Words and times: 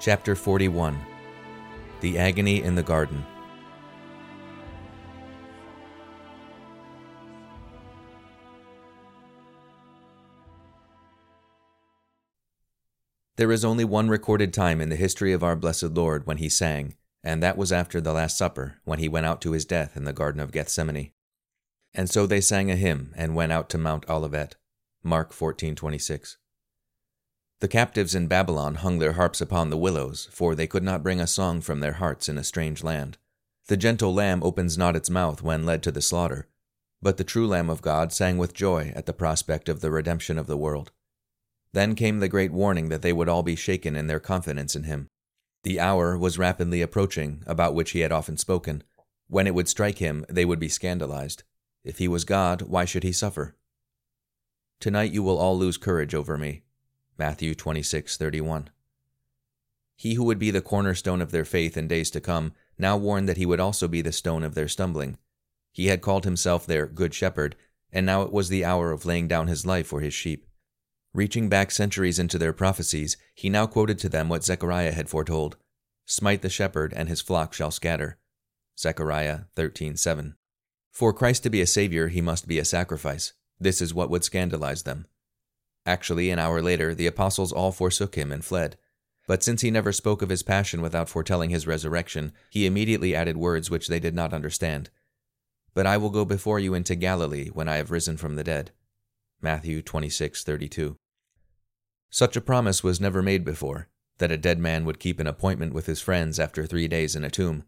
Chapter 0.00 0.34
41 0.34 0.98
The 2.00 2.18
Agony 2.18 2.62
in 2.62 2.74
the 2.74 2.82
Garden. 2.82 3.22
There 13.36 13.52
is 13.52 13.62
only 13.62 13.84
one 13.84 14.08
recorded 14.08 14.54
time 14.54 14.80
in 14.80 14.88
the 14.88 14.96
history 14.96 15.34
of 15.34 15.44
our 15.44 15.54
blessed 15.54 15.90
Lord 15.90 16.26
when 16.26 16.38
he 16.38 16.48
sang, 16.48 16.94
and 17.22 17.42
that 17.42 17.58
was 17.58 17.70
after 17.70 18.00
the 18.00 18.14
Last 18.14 18.38
Supper, 18.38 18.78
when 18.84 19.00
he 19.00 19.08
went 19.08 19.26
out 19.26 19.42
to 19.42 19.52
his 19.52 19.66
death 19.66 19.98
in 19.98 20.04
the 20.04 20.14
Garden 20.14 20.40
of 20.40 20.50
Gethsemane. 20.50 21.12
And 21.92 22.08
so 22.08 22.26
they 22.26 22.40
sang 22.40 22.70
a 22.70 22.76
hymn 22.76 23.12
and 23.16 23.34
went 23.34 23.52
out 23.52 23.68
to 23.68 23.76
Mount 23.76 24.08
Olivet. 24.08 24.56
Mark 25.02 25.34
14:26. 25.34 26.38
The 27.60 27.68
captives 27.68 28.14
in 28.14 28.26
Babylon 28.26 28.76
hung 28.76 28.98
their 28.98 29.12
harps 29.12 29.42
upon 29.42 29.68
the 29.68 29.76
willows, 29.76 30.28
for 30.32 30.54
they 30.54 30.66
could 30.66 30.82
not 30.82 31.02
bring 31.02 31.20
a 31.20 31.26
song 31.26 31.60
from 31.60 31.80
their 31.80 31.92
hearts 31.92 32.28
in 32.28 32.38
a 32.38 32.44
strange 32.44 32.82
land. 32.82 33.18
The 33.66 33.76
gentle 33.76 34.14
lamb 34.14 34.42
opens 34.42 34.78
not 34.78 34.96
its 34.96 35.10
mouth 35.10 35.42
when 35.42 35.66
led 35.66 35.82
to 35.82 35.92
the 35.92 36.00
slaughter, 36.00 36.48
but 37.02 37.18
the 37.18 37.24
true 37.24 37.46
Lamb 37.46 37.70
of 37.70 37.82
God 37.82 38.12
sang 38.12 38.38
with 38.38 38.54
joy 38.54 38.92
at 38.96 39.06
the 39.06 39.12
prospect 39.12 39.68
of 39.68 39.80
the 39.80 39.90
redemption 39.90 40.38
of 40.38 40.46
the 40.46 40.56
world. 40.56 40.90
Then 41.72 41.94
came 41.94 42.18
the 42.18 42.28
great 42.28 42.50
warning 42.50 42.88
that 42.88 43.02
they 43.02 43.12
would 43.12 43.28
all 43.28 43.42
be 43.42 43.56
shaken 43.56 43.94
in 43.94 44.06
their 44.06 44.20
confidence 44.20 44.74
in 44.74 44.84
him. 44.84 45.08
The 45.62 45.78
hour 45.78 46.18
was 46.18 46.38
rapidly 46.38 46.80
approaching, 46.80 47.42
about 47.46 47.74
which 47.74 47.90
he 47.90 48.00
had 48.00 48.10
often 48.10 48.38
spoken. 48.38 48.82
When 49.28 49.46
it 49.46 49.54
would 49.54 49.68
strike 49.68 49.98
him, 49.98 50.24
they 50.28 50.44
would 50.44 50.58
be 50.58 50.68
scandalized. 50.68 51.42
If 51.84 51.98
he 51.98 52.08
was 52.08 52.24
God, 52.24 52.62
why 52.62 52.86
should 52.86 53.04
he 53.04 53.12
suffer? 53.12 53.54
Tonight 54.80 55.12
you 55.12 55.22
will 55.22 55.38
all 55.38 55.56
lose 55.56 55.76
courage 55.76 56.14
over 56.14 56.36
me. 56.38 56.62
Matthew 57.20 57.54
26:31. 57.54 58.70
He 59.94 60.14
who 60.14 60.24
would 60.24 60.38
be 60.38 60.50
the 60.50 60.62
cornerstone 60.62 61.20
of 61.20 61.32
their 61.32 61.44
faith 61.44 61.76
in 61.76 61.86
days 61.86 62.10
to 62.12 62.18
come 62.18 62.54
now 62.78 62.96
warned 62.96 63.28
that 63.28 63.36
he 63.36 63.44
would 63.44 63.60
also 63.60 63.88
be 63.88 64.00
the 64.00 64.10
stone 64.10 64.42
of 64.42 64.54
their 64.54 64.68
stumbling. 64.68 65.18
He 65.70 65.88
had 65.88 66.00
called 66.00 66.24
himself 66.24 66.64
their 66.64 66.86
good 66.86 67.12
shepherd, 67.12 67.56
and 67.92 68.06
now 68.06 68.22
it 68.22 68.32
was 68.32 68.48
the 68.48 68.64
hour 68.64 68.90
of 68.90 69.04
laying 69.04 69.28
down 69.28 69.48
his 69.48 69.66
life 69.66 69.88
for 69.88 70.00
his 70.00 70.14
sheep. 70.14 70.46
Reaching 71.12 71.50
back 71.50 71.70
centuries 71.70 72.18
into 72.18 72.38
their 72.38 72.54
prophecies, 72.54 73.18
he 73.34 73.50
now 73.50 73.66
quoted 73.66 73.98
to 73.98 74.08
them 74.08 74.30
what 74.30 74.42
Zechariah 74.42 74.92
had 74.92 75.10
foretold 75.10 75.58
Smite 76.06 76.40
the 76.40 76.48
shepherd, 76.48 76.94
and 76.94 77.10
his 77.10 77.20
flock 77.20 77.52
shall 77.52 77.70
scatter. 77.70 78.18
Zechariah 78.78 79.40
13:7. 79.56 80.36
For 80.90 81.12
Christ 81.12 81.42
to 81.42 81.50
be 81.50 81.60
a 81.60 81.66
Savior, 81.66 82.08
he 82.08 82.22
must 82.22 82.48
be 82.48 82.58
a 82.58 82.64
sacrifice. 82.64 83.34
This 83.58 83.82
is 83.82 83.92
what 83.92 84.08
would 84.08 84.24
scandalize 84.24 84.84
them. 84.84 85.06
Actually, 85.90 86.30
an 86.30 86.38
hour 86.38 86.62
later, 86.62 86.94
the 86.94 87.08
apostles 87.08 87.50
all 87.50 87.72
forsook 87.72 88.14
him 88.14 88.30
and 88.30 88.44
fled. 88.44 88.76
But 89.26 89.42
since 89.42 89.62
he 89.62 89.72
never 89.72 89.90
spoke 89.90 90.22
of 90.22 90.28
his 90.28 90.44
passion 90.44 90.80
without 90.80 91.08
foretelling 91.08 91.50
his 91.50 91.66
resurrection, 91.66 92.30
he 92.48 92.64
immediately 92.64 93.12
added 93.12 93.36
words 93.36 93.70
which 93.70 93.88
they 93.88 93.98
did 93.98 94.14
not 94.14 94.32
understand. 94.32 94.90
But 95.74 95.88
I 95.88 95.96
will 95.96 96.10
go 96.10 96.24
before 96.24 96.60
you 96.60 96.74
into 96.74 96.94
Galilee 96.94 97.48
when 97.48 97.68
I 97.68 97.78
have 97.78 97.90
risen 97.90 98.16
from 98.16 98.36
the 98.36 98.44
dead. 98.44 98.70
Matthew 99.42 99.82
26:32. 99.82 100.94
Such 102.08 102.36
a 102.36 102.40
promise 102.40 102.84
was 102.84 103.00
never 103.00 103.20
made 103.20 103.44
before, 103.44 103.88
that 104.18 104.30
a 104.30 104.36
dead 104.36 104.60
man 104.60 104.84
would 104.84 105.00
keep 105.00 105.18
an 105.18 105.26
appointment 105.26 105.74
with 105.74 105.86
his 105.86 106.00
friends 106.00 106.38
after 106.38 106.66
3 106.66 106.86
days 106.86 107.16
in 107.16 107.24
a 107.24 107.30
tomb. 107.30 107.64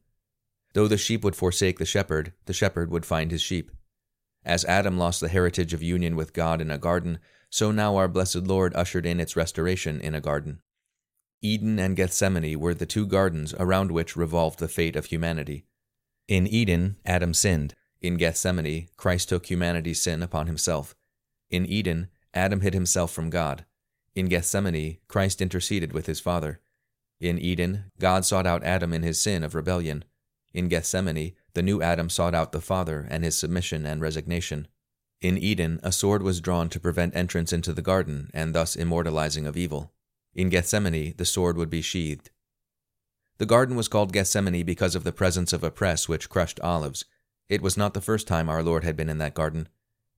Though 0.75 0.87
the 0.87 0.97
sheep 0.97 1.25
would 1.25 1.35
forsake 1.35 1.81
the 1.81 1.85
shepherd, 1.85 2.35
the 2.47 2.53
shepherd 2.53 2.89
would 2.89 3.05
find 3.05 3.33
his 3.33 3.43
sheep. 3.43 3.73
As 4.45 4.65
Adam 4.65 4.97
lost 4.97 5.21
the 5.21 5.29
heritage 5.29 5.75
of 5.75 5.83
union 5.83 6.15
with 6.15 6.33
God 6.33 6.61
in 6.61 6.71
a 6.71 6.79
garden, 6.79 7.19
so 7.53 7.71
now 7.71 7.97
our 7.97 8.09
blessed 8.09 8.47
Lord 8.47 8.73
ushered 8.75 9.05
in 9.05 9.21
its 9.21 9.37
restoration 9.37 10.01
in 10.01 10.15
a 10.15 10.23
garden. 10.23 10.63
Eden 11.43 11.79
and 11.79 11.95
Gethsemane 11.95 12.59
were 12.59 12.73
the 12.73 12.87
two 12.87 13.07
gardens 13.07 13.53
around 13.59 13.93
which 13.93 14.17
revolved 14.17 14.59
the 14.59 14.69
fate 14.69 14.97
of 14.97 15.07
humanity. 15.07 15.67
In 16.29 16.47
Eden, 16.47 16.97
Adam 17.05 17.35
sinned. 17.35 17.75
In 18.01 18.17
Gethsemane, 18.17 18.89
Christ 18.97 19.29
took 19.29 19.51
humanity's 19.51 20.01
sin 20.01 20.23
upon 20.23 20.47
himself. 20.47 20.95
In 21.51 21.67
Eden, 21.67 22.09
Adam 22.33 22.63
hid 22.63 22.73
himself 22.73 23.13
from 23.13 23.29
God. 23.29 23.67
In 24.15 24.29
Gethsemane, 24.29 24.97
Christ 25.07 25.43
interceded 25.43 25.93
with 25.93 26.07
his 26.07 26.21
Father. 26.21 26.63
In 27.21 27.39
Eden, 27.39 27.85
God 28.01 28.25
sought 28.25 28.47
out 28.47 28.65
Adam 28.65 28.95
in 28.95 29.03
his 29.03 29.21
sin 29.21 29.45
of 29.45 29.55
rebellion. 29.55 30.05
In 30.55 30.69
Gethsemane, 30.69 31.35
the 31.53 31.63
new 31.63 31.83
Adam 31.83 32.09
sought 32.09 32.35
out 32.35 32.53
the 32.53 32.63
Father 32.63 33.07
and 33.11 33.23
his 33.23 33.37
submission 33.37 33.85
and 33.85 34.01
resignation. 34.01 34.69
In 35.23 35.39
Eden, 35.39 35.79
a 35.85 35.93
sword 35.93 36.25
was 36.25 36.41
drawn 36.41 36.69
to 36.71 36.81
prevent 36.81 37.15
entrance 37.15 37.53
into 37.53 37.73
the 37.73 37.81
garden 37.81 38.29
and 38.35 38.53
thus 38.53 38.75
immortalizing 38.75 39.47
of 39.47 39.57
evil. 39.57 39.93
In 40.35 40.49
Gethsemane, 40.49 41.15
the 41.17 41.25
sword 41.25 41.57
would 41.57 41.71
be 41.71 41.81
sheathed. 41.81 42.31
The 43.39 43.47
garden 43.47 43.77
was 43.77 43.87
called 43.87 44.13
Gethsemane 44.13 44.67
because 44.67 44.97
of 44.97 45.05
the 45.05 45.13
presence 45.13 45.53
of 45.53 45.63
a 45.63 45.71
press 45.71 46.09
which 46.09 46.29
crushed 46.29 46.59
olives. 46.59 47.05
It 47.49 47.63
was 47.63 47.77
not 47.77 47.95
the 47.95 48.01
first 48.01 48.27
time 48.27 48.49
our 48.49 48.65
Lord 48.65 48.83
had 48.83 48.97
been 48.97 49.09
in 49.09 49.19
that 49.19 49.35
garden. 49.35 49.69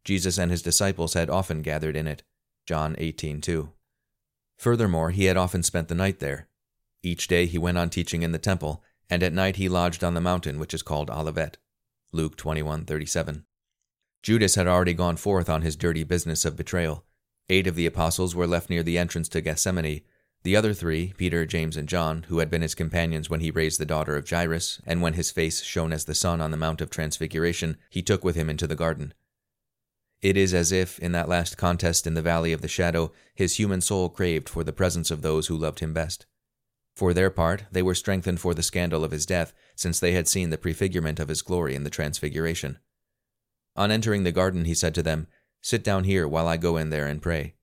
Jesus 0.04 0.38
and 0.38 0.50
his 0.50 0.62
disciples 0.62 1.12
had 1.12 1.28
often 1.28 1.60
gathered 1.60 1.96
in 1.96 2.06
it. 2.06 2.22
John 2.64 2.96
18:2. 2.96 3.72
Furthermore, 4.56 5.10
he 5.10 5.26
had 5.26 5.36
often 5.36 5.62
spent 5.62 5.88
the 5.88 5.94
night 5.94 6.20
there. 6.20 6.48
Each 7.02 7.28
day 7.28 7.44
he 7.44 7.58
went 7.58 7.76
on 7.76 7.90
teaching 7.90 8.22
in 8.22 8.32
the 8.32 8.38
temple, 8.38 8.82
and 9.10 9.22
at 9.22 9.34
night 9.34 9.56
he 9.56 9.68
lodged 9.68 10.02
on 10.02 10.14
the 10.14 10.20
mountain 10.22 10.58
which 10.58 10.72
is 10.72 10.82
called 10.82 11.10
Olivet. 11.10 11.58
Luke 12.10 12.38
21:37. 12.38 13.44
Judas 14.24 14.54
had 14.54 14.66
already 14.66 14.94
gone 14.94 15.18
forth 15.18 15.50
on 15.50 15.60
his 15.60 15.76
dirty 15.76 16.02
business 16.02 16.46
of 16.46 16.56
betrayal. 16.56 17.04
Eight 17.50 17.66
of 17.66 17.74
the 17.74 17.84
apostles 17.84 18.34
were 18.34 18.46
left 18.46 18.70
near 18.70 18.82
the 18.82 18.96
entrance 18.96 19.28
to 19.28 19.42
Gethsemane. 19.42 20.00
The 20.44 20.56
other 20.56 20.72
three, 20.72 21.12
Peter, 21.18 21.44
James, 21.44 21.76
and 21.76 21.86
John, 21.86 22.24
who 22.28 22.38
had 22.38 22.48
been 22.48 22.62
his 22.62 22.74
companions 22.74 23.28
when 23.28 23.40
he 23.40 23.50
raised 23.50 23.78
the 23.78 23.84
daughter 23.84 24.16
of 24.16 24.26
Jairus, 24.26 24.80
and 24.86 25.02
when 25.02 25.12
his 25.12 25.30
face 25.30 25.62
shone 25.62 25.92
as 25.92 26.06
the 26.06 26.14
sun 26.14 26.40
on 26.40 26.52
the 26.52 26.56
Mount 26.56 26.80
of 26.80 26.88
Transfiguration, 26.88 27.76
he 27.90 28.00
took 28.00 28.24
with 28.24 28.34
him 28.34 28.48
into 28.48 28.66
the 28.66 28.74
garden. 28.74 29.12
It 30.22 30.38
is 30.38 30.54
as 30.54 30.72
if, 30.72 30.98
in 31.00 31.12
that 31.12 31.28
last 31.28 31.58
contest 31.58 32.06
in 32.06 32.14
the 32.14 32.22
valley 32.22 32.54
of 32.54 32.62
the 32.62 32.66
shadow, 32.66 33.12
his 33.34 33.56
human 33.56 33.82
soul 33.82 34.08
craved 34.08 34.48
for 34.48 34.64
the 34.64 34.72
presence 34.72 35.10
of 35.10 35.20
those 35.20 35.48
who 35.48 35.54
loved 35.58 35.80
him 35.80 35.92
best. 35.92 36.24
For 36.96 37.12
their 37.12 37.28
part, 37.28 37.64
they 37.70 37.82
were 37.82 37.94
strengthened 37.94 38.40
for 38.40 38.54
the 38.54 38.62
scandal 38.62 39.04
of 39.04 39.10
his 39.10 39.26
death, 39.26 39.52
since 39.76 40.00
they 40.00 40.12
had 40.12 40.28
seen 40.28 40.48
the 40.48 40.56
prefigurement 40.56 41.20
of 41.20 41.28
his 41.28 41.42
glory 41.42 41.74
in 41.74 41.84
the 41.84 41.90
Transfiguration. 41.90 42.78
On 43.76 43.90
entering 43.90 44.22
the 44.22 44.32
garden, 44.32 44.64
he 44.64 44.74
said 44.74 44.94
to 44.94 45.02
them, 45.02 45.26
Sit 45.60 45.82
down 45.82 46.04
here 46.04 46.28
while 46.28 46.46
I 46.46 46.56
go 46.56 46.76
in 46.76 46.90
there 46.90 47.06
and 47.06 47.20
pray. 47.20 47.54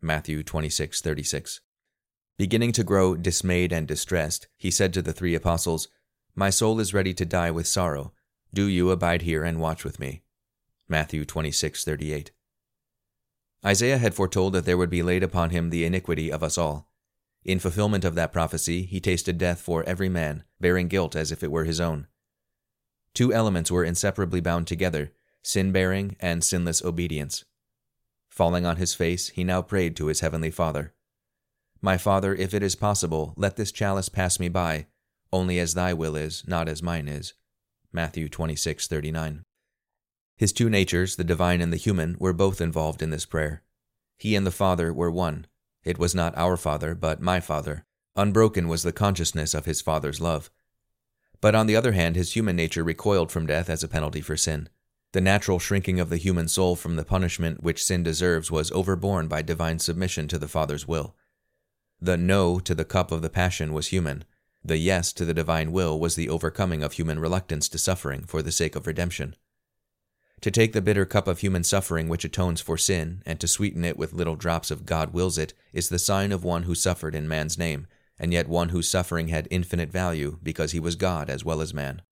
Matthew 0.00 0.42
26:36. 0.42 1.60
Beginning 2.38 2.72
to 2.72 2.84
grow 2.84 3.16
dismayed 3.16 3.72
and 3.72 3.86
distressed, 3.86 4.46
he 4.56 4.70
said 4.70 4.94
to 4.94 5.02
the 5.02 5.12
three 5.12 5.34
apostles, 5.34 5.88
My 6.34 6.50
soul 6.50 6.78
is 6.78 6.94
ready 6.94 7.12
to 7.14 7.26
die 7.26 7.50
with 7.50 7.66
sorrow. 7.66 8.12
Do 8.54 8.66
you 8.66 8.90
abide 8.90 9.22
here 9.22 9.44
and 9.44 9.60
watch 9.60 9.84
with 9.84 9.98
me. 9.98 10.22
Matthew 10.88 11.24
26:38. 11.24 12.30
Isaiah 13.66 13.98
had 13.98 14.14
foretold 14.14 14.54
that 14.54 14.64
there 14.64 14.78
would 14.78 14.88
be 14.88 15.02
laid 15.02 15.22
upon 15.22 15.50
him 15.50 15.68
the 15.68 15.84
iniquity 15.84 16.30
of 16.30 16.42
us 16.42 16.56
all. 16.56 16.88
In 17.44 17.58
fulfillment 17.58 18.04
of 18.04 18.14
that 18.14 18.32
prophecy, 18.32 18.84
he 18.84 19.00
tasted 19.00 19.36
death 19.36 19.60
for 19.60 19.82
every 19.82 20.08
man, 20.08 20.44
bearing 20.60 20.88
guilt 20.88 21.14
as 21.16 21.32
if 21.32 21.42
it 21.42 21.50
were 21.50 21.64
his 21.64 21.80
own. 21.80 22.06
Two 23.14 23.34
elements 23.34 23.70
were 23.70 23.84
inseparably 23.84 24.40
bound 24.40 24.66
together 24.66 25.12
sin 25.48 25.72
bearing, 25.72 26.14
and 26.20 26.44
sinless 26.44 26.84
obedience. 26.84 27.42
Falling 28.28 28.66
on 28.66 28.76
his 28.76 28.92
face, 28.92 29.30
he 29.30 29.42
now 29.42 29.62
prayed 29.62 29.96
to 29.96 30.08
his 30.08 30.20
heavenly 30.20 30.50
Father 30.50 30.92
My 31.80 31.96
Father, 31.96 32.34
if 32.34 32.52
it 32.52 32.62
is 32.62 32.76
possible, 32.76 33.32
let 33.34 33.56
this 33.56 33.72
chalice 33.72 34.10
pass 34.10 34.38
me 34.38 34.50
by, 34.50 34.88
only 35.32 35.58
as 35.58 35.72
thy 35.72 35.94
will 35.94 36.16
is, 36.16 36.44
not 36.46 36.68
as 36.68 36.82
mine 36.82 37.08
is. 37.08 37.32
Matthew 37.90 38.28
26:39. 38.28 39.44
His 40.36 40.52
two 40.52 40.68
natures, 40.68 41.16
the 41.16 41.24
divine 41.24 41.62
and 41.62 41.72
the 41.72 41.78
human, 41.78 42.16
were 42.20 42.34
both 42.34 42.60
involved 42.60 43.00
in 43.00 43.08
this 43.08 43.24
prayer. 43.24 43.62
He 44.18 44.36
and 44.36 44.46
the 44.46 44.50
Father 44.50 44.92
were 44.92 45.10
one. 45.10 45.46
It 45.82 45.98
was 45.98 46.14
not 46.14 46.36
our 46.36 46.58
Father, 46.58 46.94
but 46.94 47.22
my 47.22 47.40
Father. 47.40 47.86
Unbroken 48.16 48.68
was 48.68 48.82
the 48.82 48.92
consciousness 48.92 49.54
of 49.54 49.64
his 49.64 49.80
Father's 49.80 50.20
love. 50.20 50.50
But 51.40 51.54
on 51.54 51.66
the 51.66 51.76
other 51.76 51.92
hand, 51.92 52.16
his 52.16 52.36
human 52.36 52.56
nature 52.56 52.84
recoiled 52.84 53.32
from 53.32 53.46
death 53.46 53.70
as 53.70 53.82
a 53.82 53.88
penalty 53.88 54.20
for 54.20 54.36
sin. 54.36 54.68
The 55.12 55.20
natural 55.22 55.58
shrinking 55.58 56.00
of 56.00 56.10
the 56.10 56.18
human 56.18 56.48
soul 56.48 56.76
from 56.76 56.96
the 56.96 57.04
punishment 57.04 57.62
which 57.62 57.82
sin 57.82 58.02
deserves 58.02 58.50
was 58.50 58.70
overborne 58.72 59.26
by 59.26 59.40
divine 59.40 59.78
submission 59.78 60.28
to 60.28 60.38
the 60.38 60.48
Father's 60.48 60.86
will. 60.86 61.16
The 62.00 62.18
no 62.18 62.60
to 62.60 62.74
the 62.74 62.84
cup 62.84 63.10
of 63.10 63.22
the 63.22 63.30
passion 63.30 63.72
was 63.72 63.88
human. 63.88 64.24
The 64.62 64.76
yes 64.76 65.12
to 65.14 65.24
the 65.24 65.32
divine 65.32 65.72
will 65.72 65.98
was 65.98 66.14
the 66.14 66.28
overcoming 66.28 66.82
of 66.82 66.92
human 66.92 67.18
reluctance 67.18 67.70
to 67.70 67.78
suffering 67.78 68.24
for 68.24 68.42
the 68.42 68.52
sake 68.52 68.76
of 68.76 68.86
redemption. 68.86 69.34
To 70.42 70.50
take 70.50 70.74
the 70.74 70.82
bitter 70.82 71.06
cup 71.06 71.26
of 71.26 71.40
human 71.40 71.64
suffering 71.64 72.08
which 72.08 72.24
atones 72.24 72.60
for 72.60 72.76
sin, 72.76 73.22
and 73.24 73.40
to 73.40 73.48
sweeten 73.48 73.84
it 73.84 73.96
with 73.96 74.12
little 74.12 74.36
drops 74.36 74.70
of 74.70 74.86
God 74.86 75.12
wills 75.12 75.38
it, 75.38 75.54
is 75.72 75.88
the 75.88 75.98
sign 75.98 76.32
of 76.32 76.44
one 76.44 76.64
who 76.64 76.74
suffered 76.74 77.14
in 77.14 77.26
man's 77.26 77.58
name, 77.58 77.86
and 78.18 78.32
yet 78.32 78.46
one 78.46 78.68
whose 78.68 78.88
suffering 78.88 79.28
had 79.28 79.48
infinite 79.50 79.90
value 79.90 80.38
because 80.42 80.72
he 80.72 80.80
was 80.80 80.96
God 80.96 81.30
as 81.30 81.44
well 81.44 81.60
as 81.60 81.74
man. 81.74 82.02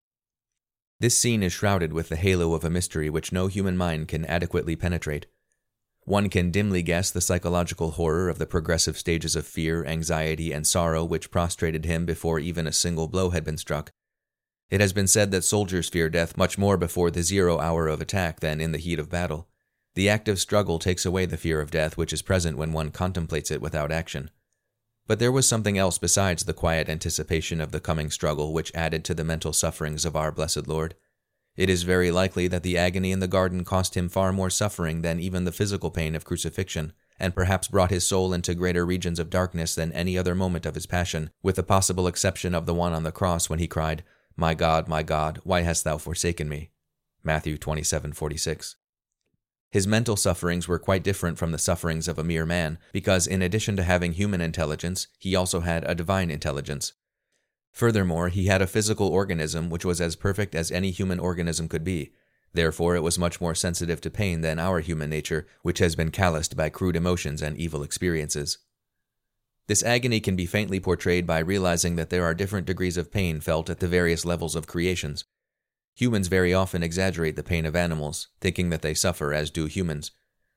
This 0.99 1.19
scene 1.19 1.43
is 1.43 1.53
shrouded 1.53 1.93
with 1.93 2.09
the 2.09 2.17
halo 2.17 2.55
of 2.55 2.65
a 2.65 2.71
mystery 2.71 3.11
which 3.11 3.33
no 3.33 3.49
human 3.49 3.77
mind 3.77 4.09
can 4.09 4.25
adequately 4.25 4.77
penetrate. 4.77 5.27
One 6.05 6.31
can 6.31 6.51
dimly 6.51 6.83
guess 6.83 7.11
the 7.11 7.21
psychological 7.21 7.93
horror 7.93 8.29
of 8.29 8.39
the 8.39 8.47
progressive 8.47 8.97
stages 8.97 9.37
of 9.37 9.47
fear, 9.47 9.85
anxiety, 9.85 10.53
and 10.53 10.67
sorrow 10.67 11.05
which 11.05 11.31
prostrated 11.31 11.85
him 11.85 12.07
before 12.07 12.39
even 12.39 12.67
a 12.67 12.73
single 12.73 13.09
blow 13.09 13.31
had 13.31 13.45
been 13.45 13.59
struck. 13.59 13.91
It 14.71 14.81
has 14.81 14.93
been 14.93 15.07
said 15.07 15.33
that 15.33 15.43
soldiers 15.43 15.89
fear 15.89 16.09
death 16.09 16.37
much 16.37 16.57
more 16.57 16.77
before 16.77 17.11
the 17.11 17.23
zero 17.23 17.59
hour 17.59 17.89
of 17.89 18.01
attack 18.01 18.41
than 18.41 18.61
in 18.61 18.73
the 18.73 18.79
heat 18.79 18.99
of 18.99 19.11
battle. 19.11 19.49
The 19.97 20.09
active 20.09 20.39
struggle 20.39 20.79
takes 20.79 21.05
away 21.05 21.27
the 21.27 21.37
fear 21.37 21.61
of 21.61 21.71
death 21.71 21.97
which 21.97 22.13
is 22.13 22.23
present 22.23 22.57
when 22.57 22.73
one 22.73 22.91
contemplates 22.91 23.51
it 23.51 23.61
without 23.61 23.93
action. 23.93 24.31
But 25.07 25.19
there 25.19 25.33
was 25.33 25.47
something 25.47 25.79
else 25.79 25.99
besides 25.99 26.45
the 26.45 26.53
quiet 26.53 26.89
anticipation 26.89 27.61
of 27.61 27.71
the 27.71 27.81
coming 27.81 28.11
struggle 28.11 28.53
which 28.53 28.75
added 28.75 29.05
to 29.05 29.15
the 29.15 29.25
mental 29.25 29.53
sufferings 29.53 30.05
of 30.05 30.17
our 30.17 30.33
blessed 30.33 30.67
Lord. 30.67 30.97
It 31.57 31.71
is 31.71 31.85
very 31.85 32.11
likely 32.11 32.49
that 32.49 32.63
the 32.63 32.77
agony 32.77 33.13
in 33.13 33.21
the 33.21 33.29
garden 33.29 33.65
cost 33.65 33.97
him 33.97 34.09
far 34.09 34.33
more 34.33 34.51
suffering 34.51 35.03
than 35.03 35.21
even 35.21 35.45
the 35.45 35.53
physical 35.53 35.91
pain 35.91 36.15
of 36.15 36.25
crucifixion, 36.25 36.93
and 37.19 37.35
perhaps 37.35 37.69
brought 37.69 37.91
his 37.91 38.07
soul 38.07 38.35
into 38.35 38.55
greater 38.55 38.85
regions 38.85 39.19
of 39.19 39.31
darkness 39.31 39.75
than 39.75 39.93
any 39.93 40.19
other 40.19 40.35
moment 40.35 40.67
of 40.67 40.75
his 40.75 40.87
passion, 40.87 41.31
with 41.43 41.57
the 41.57 41.63
possible 41.63 42.07
exception 42.07 42.55
of 42.55 42.67
the 42.67 42.75
one 42.75 42.93
on 42.93 43.05
the 43.05 43.13
cross 43.13 43.49
when 43.49 43.59
he 43.59 43.67
cried, 43.67 44.05
My 44.37 44.53
God, 44.53 44.87
my 44.87 45.03
God, 45.03 45.41
why 45.45 45.63
hast 45.63 45.85
thou 45.85 45.97
forsaken 45.97 46.49
me? 46.49 46.71
Matthew 47.23 47.57
27:46. 47.57 48.75
His 49.77 49.87
mental 49.87 50.17
sufferings 50.17 50.67
were 50.67 50.79
quite 50.79 51.05
different 51.05 51.37
from 51.37 51.53
the 51.53 51.59
sufferings 51.59 52.09
of 52.09 52.19
a 52.19 52.25
mere 52.25 52.47
man, 52.47 52.79
because 52.93 53.27
in 53.27 53.43
addition 53.43 53.77
to 53.77 53.83
having 53.83 54.13
human 54.13 54.41
intelligence, 54.41 55.07
he 55.19 55.37
also 55.37 55.61
had 55.61 55.85
a 55.85 55.95
divine 55.95 56.31
intelligence, 56.31 56.95
Furthermore, 57.77 58.31
he 58.31 58.47
had 58.47 58.63
a 58.63 58.67
physical 58.67 59.09
organism 59.09 59.69
which 59.69 59.85
was 59.85 60.01
as 60.01 60.17
perfect 60.17 60.55
as 60.55 60.73
any 60.73 60.91
human 60.91 61.21
organism 61.21 61.69
could 61.69 61.85
be. 61.85 62.11
Therefore, 62.55 62.97
it 62.97 63.03
was 63.03 63.19
much 63.19 63.39
more 63.39 63.55
sensitive 63.55 64.01
to 64.01 64.11
pain 64.11 64.41
than 64.41 64.59
our 64.59 64.81
human 64.81 65.11
nature, 65.11 65.47
which 65.61 65.79
has 65.81 65.95
been 65.95 66.11
calloused 66.11 66.57
by 66.57 66.71
crude 66.71 66.97
emotions 66.97 67.43
and 67.43 67.55
evil 67.59 67.83
experiences. 67.83 68.57
This 69.67 69.83
agony 69.83 70.21
can 70.21 70.37
be 70.37 70.47
faintly 70.47 70.81
portrayed 70.81 71.27
by 71.27 71.41
realizing 71.41 71.97
that 71.97 72.09
there 72.09 72.25
are 72.25 72.33
different 72.33 72.67
degrees 72.67 72.97
of 72.97 73.13
pain 73.13 73.41
felt 73.41 73.69
at 73.69 73.81
the 73.81 73.89
various 73.89 74.25
levels 74.25 74.57
of 74.57 74.67
creations. 74.67 75.27
Humans 75.97 76.29
very 76.29 76.53
often 76.53 76.83
exaggerate 76.83 77.37
the 77.37 77.43
pain 77.43 77.65
of 77.65 77.75
animals, 77.75 78.29
thinking 78.39 78.69
that 78.69 78.83
they 78.83 78.93
suffer 78.93 79.33
as 79.33 79.51
do 79.51 79.65
humans. 79.65 80.11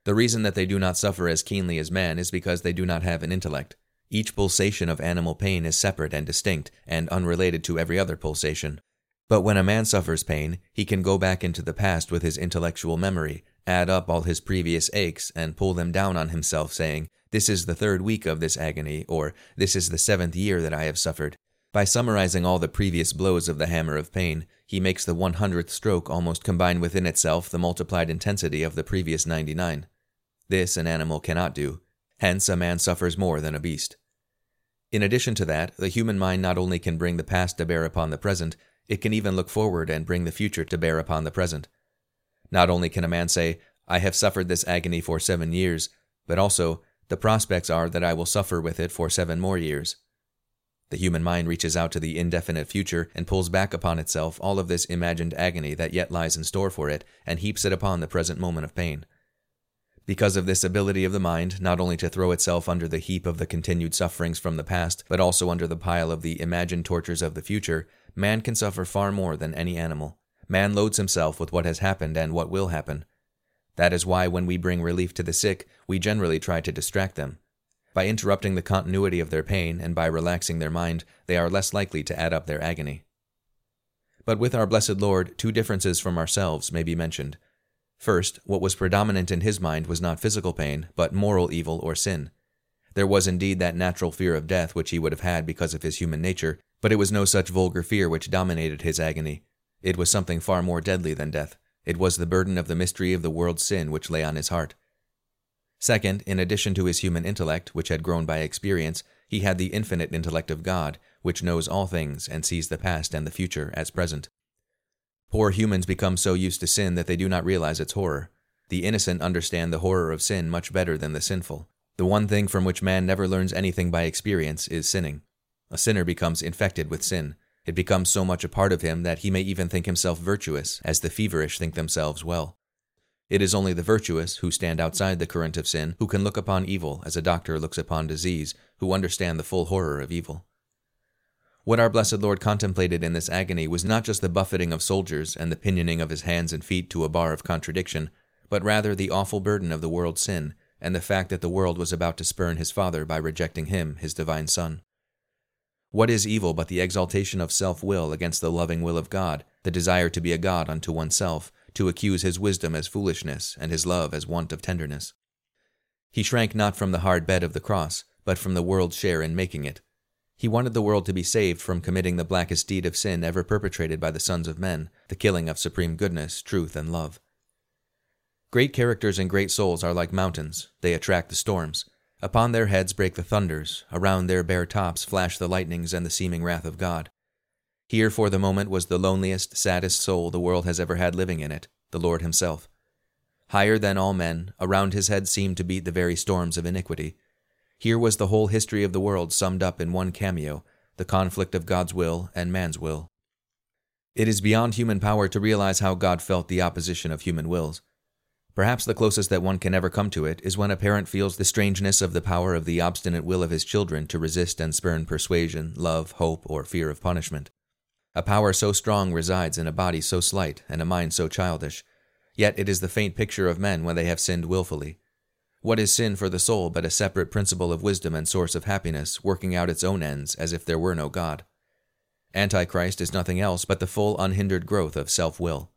The 0.04 0.14
reason 0.14 0.44
that 0.44 0.54
they 0.54 0.66
do 0.66 0.78
not 0.78 0.98
suffer 0.98 1.30
as 1.30 1.44
keenly 1.44 1.78
as 1.78 1.90
man 1.90 2.20
is 2.20 2.30
because 2.30 2.62
they 2.62 2.74
do 2.74 2.86
not 2.86 3.04
have 3.04 3.24
an 3.24 3.32
intellect. 3.32 3.78
Each 4.10 4.36
pulsation 4.36 4.90
of 4.90 5.00
animal 5.00 5.36
pain 5.36 5.66
is 5.66 5.78
separate 5.78 6.14
and 6.14 6.28
distinct 6.28 6.72
and 6.86 7.08
unrelated 7.08 7.64
to 7.66 7.80
every 7.80 7.98
other 7.98 8.18
pulsation. 8.18 8.82
But 9.30 9.42
when 9.42 9.56
a 9.56 9.64
man 9.64 9.86
suffers 9.86 10.24
pain, 10.24 10.58
he 10.74 10.84
can 10.84 11.02
go 11.02 11.18
back 11.18 11.42
into 11.42 11.62
the 11.62 11.74
past 11.74 12.12
with 12.12 12.22
his 12.22 12.38
intellectual 12.38 12.98
memory, 12.98 13.46
add 13.66 13.90
up 13.90 14.10
all 14.10 14.24
his 14.24 14.42
previous 14.42 14.90
aches, 14.94 15.32
and 15.38 15.56
pull 15.56 15.74
them 15.74 15.94
down 15.94 16.18
on 16.18 16.30
himself, 16.30 16.74
saying, 16.74 17.08
This 17.32 17.48
is 17.48 17.66
the 17.66 17.76
third 17.76 18.02
week 18.02 18.26
of 18.26 18.42
this 18.42 18.58
agony, 18.58 19.06
or 19.08 19.34
This 19.56 19.74
is 19.76 19.90
the 19.90 19.98
seventh 19.98 20.36
year 20.36 20.62
that 20.62 20.74
I 20.74 20.84
have 20.84 21.00
suffered. 21.00 21.38
By 21.72 21.84
summarizing 21.84 22.46
all 22.46 22.60
the 22.60 22.68
previous 22.68 23.14
blows 23.14 23.48
of 23.48 23.58
the 23.58 23.68
hammer 23.68 23.96
of 23.96 24.12
pain, 24.12 24.48
he 24.66 24.80
makes 24.80 25.06
the 25.06 25.16
100th 25.16 25.70
stroke 25.70 26.10
almost 26.10 26.44
combine 26.44 26.80
within 26.80 27.06
itself 27.06 27.50
the 27.50 27.60
multiplied 27.60 28.10
intensity 28.10 28.64
of 28.64 28.76
the 28.76 28.84
previous 28.84 29.26
99. 29.26 29.86
This 30.48 30.78
an 30.78 30.88
animal 30.88 31.20
cannot 31.20 31.54
do, 31.54 31.82
Hence, 32.20 32.50
a 32.50 32.56
man 32.58 32.80
suffers 32.80 33.18
more 33.18 33.40
than 33.40 33.56
a 33.56 33.60
beast. 33.60 33.96
In 34.92 35.02
addition 35.02 35.36
to 35.36 35.46
that, 35.46 35.76
the 35.78 35.88
human 35.88 36.20
mind 36.20 36.42
not 36.42 36.58
only 36.58 36.78
can 36.78 36.98
bring 36.98 37.18
the 37.18 37.24
past 37.24 37.58
to 37.58 37.66
bear 37.66 37.86
upon 37.86 38.10
the 38.10 38.18
present, 38.18 38.58
it 38.88 38.98
can 38.98 39.14
even 39.14 39.36
look 39.36 39.50
forward 39.50 39.90
and 39.90 40.06
bring 40.06 40.26
the 40.26 40.32
future 40.32 40.66
to 40.66 40.78
bear 40.78 41.00
upon 41.00 41.24
the 41.24 41.32
present. 41.32 41.70
Not 42.52 42.70
only 42.70 42.90
can 42.90 43.04
a 43.04 43.08
man 43.08 43.30
say, 43.30 43.62
I 43.88 44.00
have 44.00 44.16
suffered 44.16 44.50
this 44.50 44.68
agony 44.68 45.00
for 45.00 45.20
seven 45.20 45.54
years, 45.54 45.90
but 46.28 46.40
also, 46.40 46.82
the 47.08 47.18
prospects 47.18 47.70
are 47.70 47.90
that 47.90 48.04
I 48.04 48.14
will 48.14 48.26
suffer 48.26 48.60
with 48.60 48.80
it 48.80 48.92
for 48.92 49.10
seven 49.10 49.40
more 49.40 49.58
years. 49.58 49.96
The 50.90 50.98
human 50.98 51.24
mind 51.24 51.48
reaches 51.48 51.78
out 51.78 51.92
to 51.92 52.00
the 52.00 52.18
indefinite 52.18 52.68
future 52.68 53.10
and 53.14 53.28
pulls 53.28 53.50
back 53.50 53.74
upon 53.74 54.00
itself 54.00 54.40
all 54.42 54.58
of 54.58 54.68
this 54.68 54.86
imagined 54.86 55.36
agony 55.36 55.76
that 55.76 55.94
yet 55.94 56.12
lies 56.12 56.36
in 56.36 56.44
store 56.44 56.72
for 56.72 56.90
it 56.90 57.06
and 57.26 57.40
heaps 57.40 57.64
it 57.64 57.74
upon 57.74 58.00
the 58.00 58.08
present 58.08 58.40
moment 58.40 58.66
of 58.66 58.74
pain. 58.74 59.06
Because 60.08 60.36
of 60.36 60.48
this 60.48 60.64
ability 60.64 61.06
of 61.06 61.12
the 61.12 61.20
mind, 61.20 61.62
not 61.62 61.80
only 61.80 61.96
to 61.98 62.10
throw 62.10 62.32
itself 62.32 62.68
under 62.68 62.88
the 62.88 62.98
heap 62.98 63.28
of 63.28 63.38
the 63.38 63.46
continued 63.46 63.94
sufferings 63.94 64.40
from 64.40 64.58
the 64.58 64.64
past, 64.64 65.04
but 65.08 65.20
also 65.20 65.52
under 65.52 65.68
the 65.68 65.78
pile 65.78 66.10
of 66.10 66.24
the 66.24 66.42
imagined 66.42 66.86
tortures 66.86 67.22
of 67.22 67.36
the 67.36 67.44
future, 67.44 67.88
man 68.16 68.42
can 68.42 68.56
suffer 68.56 68.86
far 68.86 69.12
more 69.12 69.38
than 69.38 69.54
any 69.54 69.78
animal. 69.78 70.18
Man 70.48 70.74
loads 70.74 70.98
himself 70.98 71.40
with 71.40 71.52
what 71.52 71.66
has 71.66 71.78
happened 71.78 72.18
and 72.18 72.34
what 72.34 72.50
will 72.50 72.70
happen. 72.70 73.06
That 73.76 73.94
is 73.94 74.04
why 74.04 74.28
when 74.28 74.48
we 74.48 74.58
bring 74.58 74.82
relief 74.82 75.14
to 75.14 75.24
the 75.24 75.32
sick, 75.32 75.68
we 75.88 76.00
generally 76.00 76.40
try 76.40 76.60
to 76.60 76.72
distract 76.72 77.14
them. 77.14 77.38
By 78.00 78.08
interrupting 78.08 78.56
the 78.56 78.62
continuity 78.62 79.20
of 79.20 79.30
their 79.30 79.44
pain 79.44 79.82
and 79.82 79.94
by 79.94 80.06
relaxing 80.06 80.60
their 80.60 80.70
mind, 80.70 81.04
they 81.28 81.36
are 81.36 81.50
less 81.50 81.74
likely 81.74 82.02
to 82.06 82.18
add 82.18 82.32
up 82.32 82.48
their 82.48 82.64
agony. 82.64 83.04
But 84.24 84.40
with 84.40 84.56
our 84.56 84.66
blessed 84.66 85.02
Lord, 85.02 85.38
two 85.38 85.52
differences 85.52 86.00
from 86.00 86.18
ourselves 86.18 86.72
may 86.72 86.82
be 86.82 86.96
mentioned. 86.96 87.38
First, 87.98 88.40
what 88.46 88.62
was 88.62 88.74
predominant 88.74 89.32
in 89.32 89.42
his 89.42 89.60
mind 89.60 89.88
was 89.88 90.00
not 90.00 90.22
physical 90.22 90.54
pain, 90.54 90.88
but 90.96 91.12
moral 91.12 91.52
evil 91.52 91.78
or 91.84 91.94
sin. 91.94 92.32
There 92.94 93.06
was 93.06 93.28
indeed 93.28 93.60
that 93.60 93.76
natural 93.76 94.14
fear 94.14 94.34
of 94.34 94.48
death 94.48 94.76
which 94.76 94.92
he 94.92 95.00
would 95.00 95.12
have 95.12 95.20
had 95.20 95.46
because 95.46 95.74
of 95.74 95.84
his 95.84 95.98
human 95.98 96.22
nature, 96.22 96.58
but 96.80 96.94
it 96.94 97.00
was 97.00 97.12
no 97.12 97.26
such 97.26 97.50
vulgar 97.50 97.84
fear 97.84 98.08
which 98.08 98.32
dominated 98.32 98.82
his 98.82 99.02
agony. 99.02 99.44
It 99.82 99.98
was 99.98 100.10
something 100.10 100.40
far 100.40 100.64
more 100.64 100.80
deadly 100.80 101.14
than 101.14 101.32
death. 101.32 101.58
It 101.84 101.98
was 101.98 102.16
the 102.16 102.26
burden 102.26 102.58
of 102.58 102.70
the 102.70 102.76
mystery 102.76 103.12
of 103.12 103.24
the 103.24 103.30
world's 103.30 103.66
sin 103.66 103.92
which 103.92 104.10
lay 104.10 104.24
on 104.24 104.38
his 104.38 104.48
heart. 104.48 104.74
Second, 105.80 106.24
in 106.26 106.40
addition 106.40 106.74
to 106.74 106.86
his 106.86 107.00
human 107.00 107.26
intellect, 107.26 107.74
which 107.74 107.88
had 107.88 108.04
grown 108.04 108.26
by 108.26 108.40
experience, 108.40 109.04
he 109.28 109.40
had 109.40 109.58
the 109.58 109.68
infinite 109.68 110.14
intellect 110.14 110.52
of 110.52 110.64
God, 110.64 111.00
which 111.22 111.42
knows 111.42 111.68
all 111.68 111.88
things 111.88 112.28
and 112.28 112.46
sees 112.46 112.68
the 112.68 112.78
past 112.78 113.14
and 113.14 113.26
the 113.26 113.32
future 113.32 113.72
as 113.74 113.90
present. 113.90 114.28
Poor 115.32 115.52
humans 115.52 115.86
become 115.86 116.18
so 116.18 116.34
used 116.34 116.60
to 116.60 116.68
sin 116.68 116.96
that 116.96 117.08
they 117.08 117.16
do 117.16 117.30
not 117.30 117.46
realize 117.46 117.80
its 117.80 117.94
horror. 117.94 118.30
The 118.68 118.84
innocent 118.84 119.22
understand 119.22 119.72
the 119.72 119.80
horror 119.80 120.12
of 120.12 120.22
sin 120.22 120.50
much 120.50 120.74
better 120.74 120.98
than 120.98 121.14
the 121.14 121.22
sinful. 121.22 121.70
The 121.98 122.06
one 122.06 122.28
thing 122.28 122.48
from 122.48 122.66
which 122.66 122.82
man 122.82 123.06
never 123.06 123.28
learns 123.28 123.54
anything 123.54 123.92
by 123.92 124.04
experience 124.04 124.68
is 124.68 124.88
sinning. 124.88 125.22
A 125.72 125.78
sinner 125.78 126.04
becomes 126.04 126.42
infected 126.42 126.90
with 126.90 127.04
sin. 127.04 127.36
It 127.66 127.76
becomes 127.76 128.10
so 128.10 128.26
much 128.26 128.44
a 128.44 128.50
part 128.50 128.74
of 128.74 128.82
him 128.82 129.04
that 129.04 129.20
he 129.20 129.32
may 129.32 129.42
even 129.42 129.70
think 129.70 129.86
himself 129.86 130.20
virtuous, 130.20 130.82
as 130.84 131.00
the 131.00 131.10
feverish 131.10 131.60
think 131.60 131.76
themselves 131.76 132.24
well. 132.24 132.58
It 133.30 133.44
is 133.44 133.54
only 133.54 133.74
the 133.74 133.84
virtuous, 133.84 134.38
who 134.38 134.50
stand 134.50 134.80
outside 134.80 135.20
the 135.20 135.28
current 135.28 135.56
of 135.56 135.68
sin, 135.68 135.96
who 136.00 136.08
can 136.08 136.24
look 136.24 136.36
upon 136.36 136.66
evil 136.66 137.04
as 137.06 137.16
a 137.16 137.22
doctor 137.22 137.60
looks 137.60 137.78
upon 137.78 138.08
disease, 138.08 138.56
who 138.78 138.92
understand 138.92 139.38
the 139.38 139.44
full 139.44 139.66
horror 139.66 140.02
of 140.02 140.12
evil. 140.12 140.46
What 141.64 141.80
our 141.80 141.90
blessed 141.92 142.20
Lord 142.20 142.40
contemplated 142.40 143.04
in 143.04 143.14
this 143.14 143.30
agony 143.30 143.68
was 143.68 143.86
not 143.86 144.04
just 144.04 144.22
the 144.22 144.30
buffeting 144.30 144.74
of 144.74 144.82
soldiers 144.82 145.36
and 145.36 145.52
the 145.52 145.56
pinioning 145.56 146.02
of 146.02 146.10
his 146.10 146.22
hands 146.22 146.52
and 146.52 146.66
feet 146.66 146.90
to 146.90 147.04
a 147.04 147.10
bar 147.10 147.32
of 147.32 147.44
contradiction, 147.44 148.10
but 148.50 148.64
rather 148.64 148.96
the 148.96 149.12
awful 149.12 149.40
burden 149.40 149.72
of 149.72 149.82
the 149.82 149.90
world's 149.90 150.22
sin, 150.22 150.56
and 150.82 150.96
the 150.96 151.02
fact 151.02 151.30
that 151.30 151.42
the 151.42 151.50
world 151.50 151.78
was 151.78 151.94
about 151.94 152.18
to 152.18 152.24
spurn 152.24 152.58
his 152.58 152.72
Father 152.72 153.06
by 153.06 153.18
rejecting 153.18 153.68
him, 153.68 153.98
his 153.98 154.16
divine 154.16 154.48
Son. 154.48 154.82
What 155.92 156.10
is 156.10 156.28
evil 156.28 156.56
but 156.56 156.68
the 156.68 156.80
exaltation 156.80 157.42
of 157.42 157.52
self 157.52 157.84
will 157.84 158.12
against 158.12 158.42
the 158.42 158.52
loving 158.52 158.82
will 158.82 158.98
of 158.98 159.12
God, 159.12 159.44
the 159.62 159.70
desire 159.70 160.10
to 160.10 160.22
be 160.22 160.32
a 160.32 160.38
God 160.40 160.70
unto 160.70 160.92
oneself, 160.92 161.52
to 161.76 161.88
accuse 161.88 162.22
his 162.22 162.40
wisdom 162.40 162.76
as 162.76 162.88
foolishness, 162.88 163.58
and 163.60 163.72
his 163.72 163.86
love 163.86 164.14
as 164.14 164.28
want 164.28 164.52
of 164.52 164.62
tenderness? 164.62 165.14
He 166.12 166.24
shrank 166.24 166.56
not 166.56 166.76
from 166.76 166.92
the 166.92 167.00
hard 167.00 167.26
bed 167.26 167.44
of 167.44 167.54
the 167.54 167.60
cross, 167.60 168.04
but 168.26 168.38
from 168.38 168.54
the 168.54 168.64
world's 168.64 168.96
share 168.96 169.22
in 169.22 169.36
making 169.36 169.66
it, 169.66 169.82
he 170.40 170.48
wanted 170.48 170.74
the 170.74 170.82
world 170.82 171.06
to 171.06 171.12
be 171.12 171.22
saved 171.22 171.60
from 171.60 171.82
committing 171.82 172.16
the 172.16 172.24
blackest 172.24 172.66
deed 172.66 172.86
of 172.86 172.96
sin 172.96 173.26
ever 173.26 173.44
perpetrated 173.44 174.00
by 174.00 174.10
the 174.10 174.22
sons 174.22 174.48
of 174.48 174.58
men, 174.58 174.90
the 175.10 175.16
killing 175.16 175.50
of 175.50 175.60
supreme 175.60 175.98
goodness, 175.98 176.42
truth, 176.42 176.78
and 176.78 176.94
love. 176.94 177.20
Great 178.50 178.72
characters 178.72 179.20
and 179.20 179.30
great 179.30 179.52
souls 179.52 179.84
are 179.84 179.94
like 179.94 180.14
mountains, 180.14 180.70
they 180.80 180.94
attract 180.94 181.28
the 181.28 181.36
storms. 181.36 181.90
Upon 182.22 182.54
their 182.54 182.68
heads 182.68 182.94
break 182.94 183.16
the 183.16 183.24
thunders, 183.24 183.84
around 183.92 184.28
their 184.28 184.42
bare 184.42 184.66
tops 184.66 185.04
flash 185.04 185.38
the 185.38 185.50
lightnings 185.50 185.94
and 185.94 186.06
the 186.06 186.10
seeming 186.10 186.42
wrath 186.42 186.64
of 186.64 186.78
God. 186.78 187.10
Here 187.90 188.12
for 188.12 188.30
the 188.30 188.38
moment 188.38 188.70
was 188.70 188.86
the 188.86 189.00
loneliest, 189.00 189.58
saddest 189.58 190.00
soul 190.00 190.30
the 190.30 190.40
world 190.40 190.66
has 190.66 190.80
ever 190.80 190.98
had 190.98 191.16
living 191.16 191.40
in 191.40 191.52
it, 191.52 191.68
the 191.90 192.00
Lord 192.00 192.22
Himself. 192.22 192.70
Higher 193.50 193.80
than 193.80 193.98
all 193.98 194.14
men, 194.14 194.54
around 194.60 194.94
his 194.94 195.08
head 195.08 195.28
seemed 195.28 195.58
to 195.58 195.64
beat 195.64 195.86
the 195.86 195.92
very 195.92 196.16
storms 196.16 196.56
of 196.56 196.68
iniquity. 196.68 197.18
Here 197.80 197.98
was 197.98 198.18
the 198.18 198.28
whole 198.28 198.46
history 198.46 198.84
of 198.84 198.94
the 198.94 199.00
world 199.00 199.34
summed 199.34 199.64
up 199.64 199.82
in 199.82 199.92
one 199.92 200.12
cameo 200.12 200.64
the 200.98 201.06
conflict 201.06 201.56
of 201.56 201.66
God's 201.66 201.92
will 201.92 202.30
and 202.36 202.52
man's 202.52 202.78
will. 202.78 203.08
It 204.14 204.28
is 204.28 204.40
beyond 204.40 204.76
human 204.76 205.00
power 205.00 205.28
to 205.28 205.40
realize 205.40 205.80
how 205.80 205.96
God 205.96 206.22
felt 206.22 206.48
the 206.48 206.62
opposition 206.62 207.12
of 207.12 207.22
human 207.22 207.50
wills. 207.50 207.82
Perhaps 208.54 208.86
the 208.86 208.94
closest 208.94 209.32
that 209.32 209.42
one 209.42 209.58
can 209.58 209.74
ever 209.74 209.90
come 209.90 210.12
to 210.12 210.26
it 210.26 210.42
is 210.44 210.58
when 210.58 210.70
a 210.70 210.78
parent 210.78 211.08
feels 211.08 211.38
the 211.38 211.46
strangeness 211.46 212.04
of 212.04 212.14
the 212.14 212.22
power 212.22 212.54
of 212.54 212.66
the 212.66 212.82
obstinate 212.82 213.26
will 213.26 213.42
of 213.42 213.50
his 213.50 213.66
children 213.66 214.06
to 214.08 214.20
resist 214.20 214.60
and 214.60 214.76
spurn 214.76 215.06
persuasion, 215.06 215.74
love, 215.76 216.12
hope, 216.12 216.44
or 216.46 216.64
fear 216.64 216.92
of 216.92 217.02
punishment. 217.02 217.50
A 218.20 218.22
power 218.22 218.52
so 218.52 218.74
strong 218.74 219.14
resides 219.14 219.58
in 219.58 219.66
a 219.66 219.72
body 219.72 220.02
so 220.02 220.20
slight 220.20 220.62
and 220.68 220.82
a 220.82 220.86
mind 220.86 221.14
so 221.14 221.30
childish, 221.30 221.86
yet 222.36 222.54
it 222.60 222.68
is 222.68 222.82
the 222.82 222.90
faint 222.90 223.16
picture 223.16 223.48
of 223.48 223.58
men 223.58 223.86
when 223.86 223.96
they 223.96 224.04
have 224.08 224.20
sinned 224.20 224.44
wilfully. 224.44 225.00
What 225.62 225.80
is 225.80 225.94
sin 225.94 226.18
for 226.18 226.28
the 226.28 226.38
soul 226.38 226.70
but 226.70 226.84
a 226.84 226.90
separate 226.90 227.32
principle 227.32 227.72
of 227.72 227.82
wisdom 227.82 228.14
and 228.14 228.28
source 228.28 228.56
of 228.56 228.66
happiness, 228.66 229.24
working 229.24 229.56
out 229.56 229.70
its 229.70 229.86
own 229.86 230.04
ends 230.04 230.36
as 230.36 230.52
if 230.52 230.66
there 230.66 230.78
were 230.78 230.96
no 230.96 231.08
God? 231.08 231.46
Antichrist 232.36 233.00
is 233.00 233.14
nothing 233.14 233.40
else 233.40 233.64
but 233.64 233.80
the 233.80 233.88
full 233.88 234.20
unhindered 234.20 234.66
growth 234.66 234.98
of 234.98 235.10
self 235.10 235.40
will. 235.40 235.72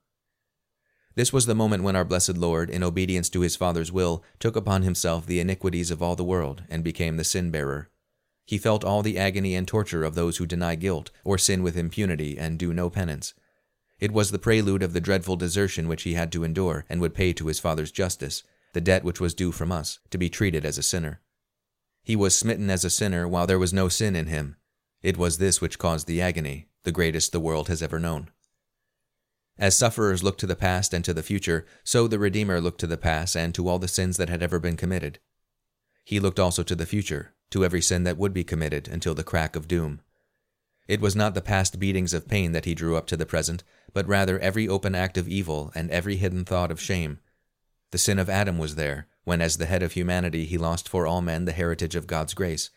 This 1.14 1.32
was 1.32 1.46
the 1.46 1.54
moment 1.54 1.84
when 1.84 1.94
our 1.94 2.04
blessed 2.04 2.37
Lord, 2.37 2.70
in 2.70 2.82
obedience 2.82 3.28
to 3.28 3.42
his 3.42 3.54
Father's 3.54 3.92
will, 3.92 4.25
took 4.40 4.56
upon 4.56 4.82
himself 4.82 5.26
the 5.26 5.38
iniquities 5.38 5.92
of 5.92 6.02
all 6.02 6.16
the 6.16 6.25
world 6.25 6.64
and 6.68 6.82
became 6.82 7.18
the 7.18 7.22
sin 7.22 7.52
bearer. 7.52 7.91
He 8.44 8.58
felt 8.58 8.84
all 8.84 9.02
the 9.02 9.18
agony 9.18 9.54
and 9.54 9.66
torture 9.66 10.04
of 10.04 10.14
those 10.14 10.37
who 10.37 10.46
deny 10.46 10.75
guilt 10.75 11.11
or 11.25 11.38
sin 11.38 11.62
with 11.62 11.76
impunity 11.76 12.38
and 12.38 12.58
do 12.58 12.72
no 12.72 12.90
penance. 12.90 13.34
It 14.00 14.12
was 14.12 14.30
the 14.30 14.38
prelude 14.38 14.82
of 14.82 14.92
the 14.92 15.00
dreadful 15.00 15.37
desertion 15.37 15.87
which 15.87 16.02
he 16.02 16.14
had 16.14 16.32
to 16.32 16.42
endure 16.42 16.84
and 16.88 17.00
would 17.00 17.14
pay 17.14 17.32
to 17.34 17.46
his 17.46 17.61
Father's 17.61 17.92
justice, 17.92 18.42
the 18.72 18.80
debt 18.80 19.04
which 19.04 19.20
was 19.20 19.34
due 19.34 19.52
from 19.52 19.70
us, 19.70 20.00
to 20.11 20.18
be 20.18 20.28
treated 20.28 20.64
as 20.64 20.76
a 20.76 20.82
sinner. 20.82 21.20
He 22.02 22.16
was 22.16 22.37
smitten 22.37 22.68
as 22.68 22.84
a 22.84 22.90
sinner 22.90 23.28
while 23.28 23.46
there 23.46 23.61
was 23.61 23.72
no 23.72 23.88
sin 23.88 24.16
in 24.16 24.26
him. 24.26 24.56
It 25.02 25.16
was 25.16 25.38
this 25.38 25.61
which 25.61 25.78
caused 25.78 26.06
the 26.06 26.20
agony, 26.20 26.68
the 26.82 26.92
greatest 26.92 27.30
the 27.30 27.40
world 27.40 27.68
has 27.68 27.82
ever 27.82 28.00
known. 28.00 28.30
As 29.58 29.76
sufferers 29.76 30.25
look 30.25 30.38
to 30.38 30.46
the 30.46 30.56
past 30.56 30.92
and 30.92 31.04
to 31.04 31.14
the 31.14 31.22
future, 31.22 31.66
so 31.84 32.08
the 32.08 32.18
Redeemer 32.18 32.61
looked 32.61 32.80
to 32.80 32.87
the 32.87 32.96
past 32.96 33.37
and 33.37 33.54
to 33.54 33.68
all 33.68 33.78
the 33.78 33.87
sins 33.87 34.16
that 34.16 34.28
had 34.28 34.42
ever 34.42 34.58
been 34.58 34.76
committed. 34.76 35.20
He 36.04 36.18
looked 36.18 36.40
also 36.40 36.62
to 36.64 36.75
the 36.75 36.87
future, 36.87 37.34
to 37.52 37.64
every 37.64 37.80
sin 37.80 38.04
that 38.04 38.18
would 38.18 38.35
be 38.35 38.44
committed 38.44 38.88
until 38.88 39.14
the 39.14 39.25
crack 39.25 39.56
of 39.56 39.68
doom. 39.68 40.00
It 40.88 41.00
was 41.00 41.14
not 41.14 41.35
the 41.35 41.40
past 41.40 41.78
beatings 41.78 42.12
of 42.12 42.28
pain 42.28 42.52
that 42.52 42.64
he 42.64 42.75
drew 42.75 42.97
up 42.97 43.06
to 43.06 43.16
the 43.16 43.25
present, 43.25 43.62
but 43.92 44.09
rather 44.09 44.38
every 44.40 44.68
open 44.68 44.94
act 44.94 45.16
of 45.16 45.28
evil 45.28 45.71
and 45.75 45.90
every 45.90 46.16
hidden 46.16 46.44
thought 46.44 46.71
of 46.71 46.80
shame. 46.80 47.21
The 47.92 47.99
sin 47.99 48.18
of 48.18 48.28
Adam 48.28 48.59
was 48.59 48.75
there, 48.75 49.06
when 49.25 49.40
as 49.40 49.59
the 49.59 49.66
head 49.66 49.82
of 49.82 49.92
humanity 49.92 50.44
he 50.44 50.59
lost 50.59 50.88
for 50.88 51.06
all 51.06 51.23
men 51.23 51.44
the 51.44 51.52
heritage 51.52 51.94
of 51.94 52.06
God's 52.06 52.35
grace. 52.35 52.71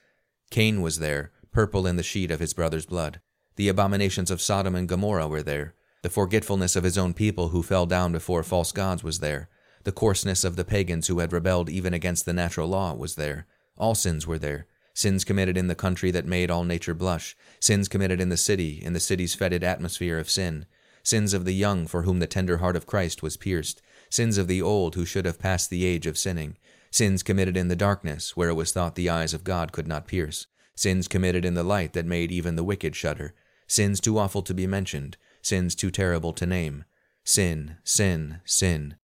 Cain 0.51 0.81
was 0.81 0.99
there, 0.99 1.31
purple 1.51 1.87
in 1.87 1.95
the 1.95 2.03
sheet 2.03 2.29
of 2.29 2.39
his 2.39 2.53
brother's 2.53 2.85
blood. 2.85 3.21
The 3.55 3.69
abominations 3.69 4.29
of 4.29 4.41
Sodom 4.41 4.75
and 4.75 4.87
Gomorrah 4.87 5.27
were 5.27 5.41
there, 5.41 5.73
the 6.03 6.09
forgetfulness 6.09 6.75
of 6.75 6.83
his 6.83 6.97
own 6.97 7.13
people 7.13 7.49
who 7.49 7.63
fell 7.63 7.87
down 7.87 8.11
before 8.11 8.43
false 8.43 8.71
gods 8.71 9.03
was 9.03 9.19
there. 9.19 9.49
The 9.85 9.91
coarseness 9.91 10.43
of 10.43 10.55
the 10.55 10.65
pagans 10.65 11.07
who 11.07 11.19
had 11.19 11.33
rebelled 11.33 11.69
even 11.69 11.93
against 11.93 12.25
the 12.25 12.33
natural 12.33 12.67
law 12.67 12.93
was 12.93 13.15
there. 13.15 13.47
All 13.77 13.95
sins 13.95 14.25
were 14.25 14.39
there. 14.39 14.67
Sins 14.93 15.23
committed 15.23 15.57
in 15.57 15.67
the 15.67 15.75
country 15.75 16.11
that 16.11 16.25
made 16.25 16.49
all 16.49 16.63
nature 16.63 16.93
blush. 16.93 17.35
Sins 17.59 17.87
committed 17.87 18.21
in 18.21 18.29
the 18.29 18.37
city, 18.37 18.81
in 18.81 18.93
the 18.93 18.99
city's 18.99 19.35
fetid 19.35 19.63
atmosphere 19.63 20.17
of 20.17 20.29
sin. 20.29 20.65
Sins 21.03 21.33
of 21.33 21.45
the 21.45 21.53
young 21.53 21.85
for 21.85 22.03
whom 22.03 22.19
the 22.19 22.27
tender 22.27 22.57
heart 22.57 22.75
of 22.75 22.87
Christ 22.87 23.21
was 23.21 23.37
pierced. 23.37 23.81
Sins 24.09 24.37
of 24.37 24.47
the 24.47 24.61
old 24.61 24.95
who 24.95 25.05
should 25.05 25.25
have 25.25 25.39
passed 25.39 25.69
the 25.69 25.85
age 25.85 26.07
of 26.07 26.17
sinning. 26.17 26.57
Sins 26.91 27.23
committed 27.23 27.57
in 27.57 27.67
the 27.67 27.75
darkness, 27.75 28.37
where 28.37 28.49
it 28.49 28.53
was 28.55 28.71
thought 28.71 28.95
the 28.95 29.09
eyes 29.09 29.33
of 29.33 29.43
God 29.43 29.71
could 29.71 29.87
not 29.87 30.07
pierce. 30.07 30.47
Sins 30.75 31.07
committed 31.07 31.43
in 31.43 31.53
the 31.53 31.63
light 31.63 31.93
that 31.93 32.05
made 32.05 32.31
even 32.31 32.55
the 32.55 32.63
wicked 32.63 32.95
shudder. 32.95 33.33
Sins 33.67 33.99
too 33.99 34.17
awful 34.17 34.41
to 34.43 34.53
be 34.53 34.67
mentioned 34.67 35.17
sins 35.45 35.75
too 35.75 35.91
terrible 35.91 36.33
to 36.33 36.45
name. 36.47 36.85
Sin, 37.23 37.77
sin, 37.83 38.39
sin. 38.45 38.95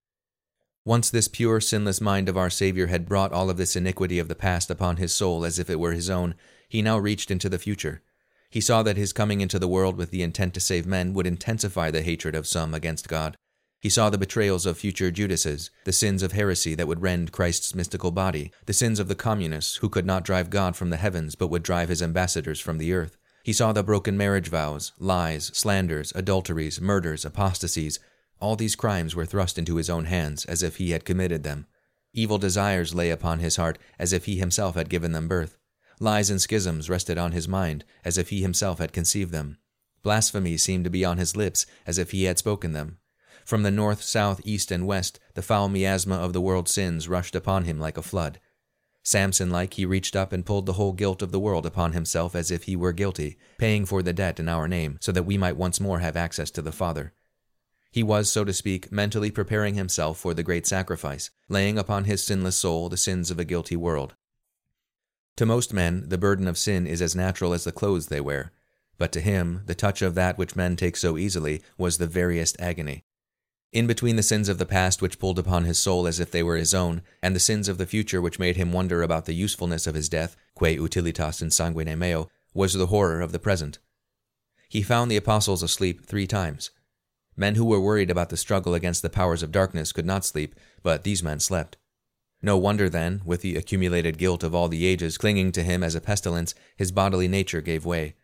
Once 0.84 1.12
this 1.12 1.28
pure, 1.28 1.62
sinless 1.62 2.02
mind 2.02 2.28
of 2.28 2.36
our 2.36 2.50
Savior 2.50 2.88
had 2.88 3.08
brought 3.08 3.32
all 3.32 3.52
of 3.52 3.58
this 3.58 3.76
iniquity 3.76 4.18
of 4.18 4.28
the 4.28 4.36
past 4.36 4.72
upon 4.72 4.98
his 4.98 5.14
soul 5.14 5.46
as 5.46 5.60
if 5.60 5.70
it 5.70 5.80
were 5.80 5.94
his 5.94 6.10
own, 6.10 6.34
he 6.68 6.82
now 6.82 6.98
reached 6.98 7.30
into 7.30 7.50
the 7.50 7.60
future. 7.60 8.02
He 8.50 8.60
saw 8.60 8.82
that 8.84 8.98
his 8.98 9.14
coming 9.14 9.42
into 9.42 9.60
the 9.60 9.68
world 9.68 9.96
with 9.96 10.10
the 10.10 10.24
intent 10.24 10.56
to 10.56 10.60
save 10.60 10.88
men 10.88 11.14
would 11.14 11.28
intensify 11.28 11.92
the 11.92 12.02
hatred 12.02 12.34
of 12.34 12.48
some 12.48 12.74
against 12.74 13.08
God. 13.08 13.38
He 13.80 13.90
saw 13.90 14.10
the 14.10 14.18
betrayals 14.18 14.66
of 14.66 14.78
future 14.78 15.12
Judases, 15.12 15.70
the 15.86 15.94
sins 15.94 16.24
of 16.24 16.34
heresy 16.34 16.76
that 16.76 16.88
would 16.88 17.02
rend 17.02 17.32
Christ's 17.32 17.76
mystical 17.76 18.12
body, 18.12 18.52
the 18.66 18.74
sins 18.74 19.00
of 19.00 19.08
the 19.08 19.16
communists 19.16 19.78
who 19.78 19.90
could 19.90 20.06
not 20.06 20.24
drive 20.24 20.50
God 20.50 20.76
from 20.76 20.90
the 20.90 20.98
heavens 20.98 21.36
but 21.36 21.48
would 21.48 21.64
drive 21.64 21.90
his 21.90 22.02
ambassadors 22.02 22.60
from 22.60 22.80
the 22.80 22.94
earth. 22.94 23.18
He 23.44 23.54
saw 23.54 23.72
the 23.72 23.84
broken 23.84 24.18
marriage 24.18 24.50
vows, 24.50 24.92
lies, 25.00 25.52
slanders, 25.54 26.12
adulteries, 26.16 26.80
murders, 26.82 27.26
apostasies. 27.26 28.00
All 28.42 28.56
these 28.56 28.76
crimes 28.76 29.16
were 29.16 29.26
thrust 29.26 29.60
into 29.60 29.76
his 29.76 29.90
own 29.90 30.06
hands 30.06 30.46
as 30.46 30.64
if 30.64 30.78
he 30.78 30.92
had 30.92 31.06
committed 31.06 31.44
them. 31.44 31.68
Evil 32.12 32.40
desires 32.40 32.96
lay 32.96 33.12
upon 33.12 33.40
his 33.40 33.56
heart 33.56 33.78
as 34.00 34.12
if 34.12 34.26
he 34.26 34.38
himself 34.38 34.76
had 34.76 34.90
given 34.90 35.12
them 35.12 35.28
birth. 35.28 35.60
Lies 36.00 36.32
and 36.32 36.42
schisms 36.42 36.90
rested 36.90 37.20
on 37.20 37.34
his 37.34 37.48
mind 37.48 37.86
as 38.04 38.18
if 38.18 38.30
he 38.30 38.42
himself 38.42 38.80
had 38.80 38.92
conceived 38.92 39.32
them. 39.32 39.60
Blasphemy 40.02 40.58
seemed 40.58 40.84
to 40.84 40.90
be 40.90 41.06
on 41.06 41.20
his 41.20 41.36
lips 41.36 41.68
as 41.86 42.00
if 42.00 42.10
he 42.10 42.24
had 42.24 42.40
spoken 42.40 42.74
them. 42.74 42.98
From 43.46 43.62
the 43.62 43.70
north, 43.70 44.02
south, 44.02 44.42
east, 44.44 44.72
and 44.72 44.88
west, 44.88 45.20
the 45.36 45.44
foul 45.44 45.70
miasma 45.70 46.16
of 46.16 46.34
the 46.34 46.42
world's 46.42 46.74
sins 46.74 47.08
rushed 47.08 47.36
upon 47.36 47.66
him 47.66 47.80
like 47.80 47.98
a 47.98 48.02
flood. 48.02 48.40
Samson 49.04 49.52
like, 49.52 49.76
he 49.76 49.86
reached 49.86 50.16
up 50.16 50.34
and 50.34 50.46
pulled 50.46 50.66
the 50.66 50.74
whole 50.74 50.94
guilt 50.94 51.22
of 51.22 51.32
the 51.32 51.40
world 51.40 51.66
upon 51.66 51.94
himself 51.94 52.36
as 52.36 52.50
if 52.50 52.64
he 52.64 52.76
were 52.76 52.92
guilty, 52.92 53.38
paying 53.60 53.86
for 53.86 54.02
the 54.02 54.14
debt 54.14 54.40
in 54.40 54.50
our 54.50 54.68
name, 54.68 54.98
so 55.02 55.12
that 55.12 55.24
we 55.24 55.38
might 55.38 55.58
once 55.58 55.80
more 55.80 56.00
have 56.00 56.16
access 56.16 56.50
to 56.52 56.62
the 56.62 56.72
Father. 56.72 57.14
He 57.92 58.04
was, 58.04 58.32
so 58.32 58.46
to 58.46 58.54
speak, 58.54 58.92
mentally 58.92 59.32
preparing 59.32 59.76
himself 59.76 60.18
for 60.18 60.34
the 60.34 60.44
great 60.44 60.66
sacrifice, 60.66 61.30
laying 61.50 61.78
upon 61.78 62.06
his 62.06 62.24
sinless 62.24 62.56
soul 62.56 62.88
the 62.88 62.98
sins 62.98 63.30
of 63.30 63.40
a 63.40 63.46
guilty 63.46 63.76
world. 63.76 64.16
To 65.36 65.46
most 65.46 65.74
men, 65.74 66.08
the 66.08 66.18
burden 66.18 66.48
of 66.48 66.58
sin 66.58 66.88
is 66.88 67.02
as 67.02 67.16
natural 67.16 67.54
as 67.54 67.66
the 67.66 67.72
clothes 67.72 68.08
they 68.08 68.22
wear, 68.22 68.52
but 68.98 69.12
to 69.12 69.22
him, 69.22 69.62
the 69.66 69.76
touch 69.76 70.02
of 70.02 70.16
that 70.16 70.38
which 70.38 70.56
men 70.56 70.76
take 70.76 70.96
so 70.96 71.18
easily 71.18 71.62
was 71.78 71.98
the 71.98 72.08
veriest 72.08 72.56
agony. 72.60 73.04
In 73.74 73.88
between 73.88 74.18
the 74.18 74.24
sins 74.24 74.48
of 74.50 74.58
the 74.58 74.66
past 74.66 75.02
which 75.02 75.20
pulled 75.20 75.40
upon 75.40 75.64
his 75.64 75.80
soul 75.80 76.06
as 76.06 76.20
if 76.20 76.30
they 76.32 76.44
were 76.44 76.58
his 76.58 76.74
own, 76.74 77.02
and 77.22 77.36
the 77.36 77.40
sins 77.40 77.68
of 77.68 77.78
the 77.78 77.86
future 77.86 78.22
which 78.22 78.40
made 78.40 78.58
him 78.58 78.72
wonder 78.72 79.02
about 79.02 79.26
the 79.26 79.34
usefulness 79.34 79.88
of 79.88 79.96
his 79.96 80.10
death, 80.10 80.36
quae 80.56 80.78
utilitas 80.78 81.42
in 81.42 81.50
sanguine 81.50 81.98
meo, 81.98 82.30
was 82.54 82.74
the 82.74 82.88
horror 82.88 83.22
of 83.22 83.32
the 83.32 83.40
present. 83.40 83.80
He 84.70 84.82
found 84.82 85.10
the 85.10 85.18
apostles 85.18 85.64
asleep 85.64 86.06
three 86.06 86.28
times. 86.28 86.70
Men 87.36 87.56
who 87.56 87.66
were 87.66 87.80
worried 87.80 88.10
about 88.10 88.30
the 88.30 88.38
struggle 88.38 88.74
against 88.74 89.02
the 89.02 89.10
powers 89.10 89.42
of 89.42 89.52
darkness 89.52 89.92
could 89.92 90.06
not 90.06 90.26
sleep, 90.26 90.56
but 90.84 91.04
these 91.04 91.24
men 91.24 91.40
slept. 91.40 91.78
No 92.42 92.58
wonder 92.58 92.90
then, 92.90 93.22
with 93.24 93.42
the 93.42 93.56
accumulated 93.56 94.18
guilt 94.18 94.44
of 94.44 94.56
all 94.56 94.68
the 94.68 94.86
ages 94.86 95.18
clinging 95.18 95.52
to 95.54 95.64
him 95.64 95.84
as 95.84 95.96
a 95.96 96.02
pestilence, 96.02 96.56
his 96.76 96.92
bodily 96.92 97.28
nature 97.28 97.62
gave 97.62 97.86
way. 97.86 98.16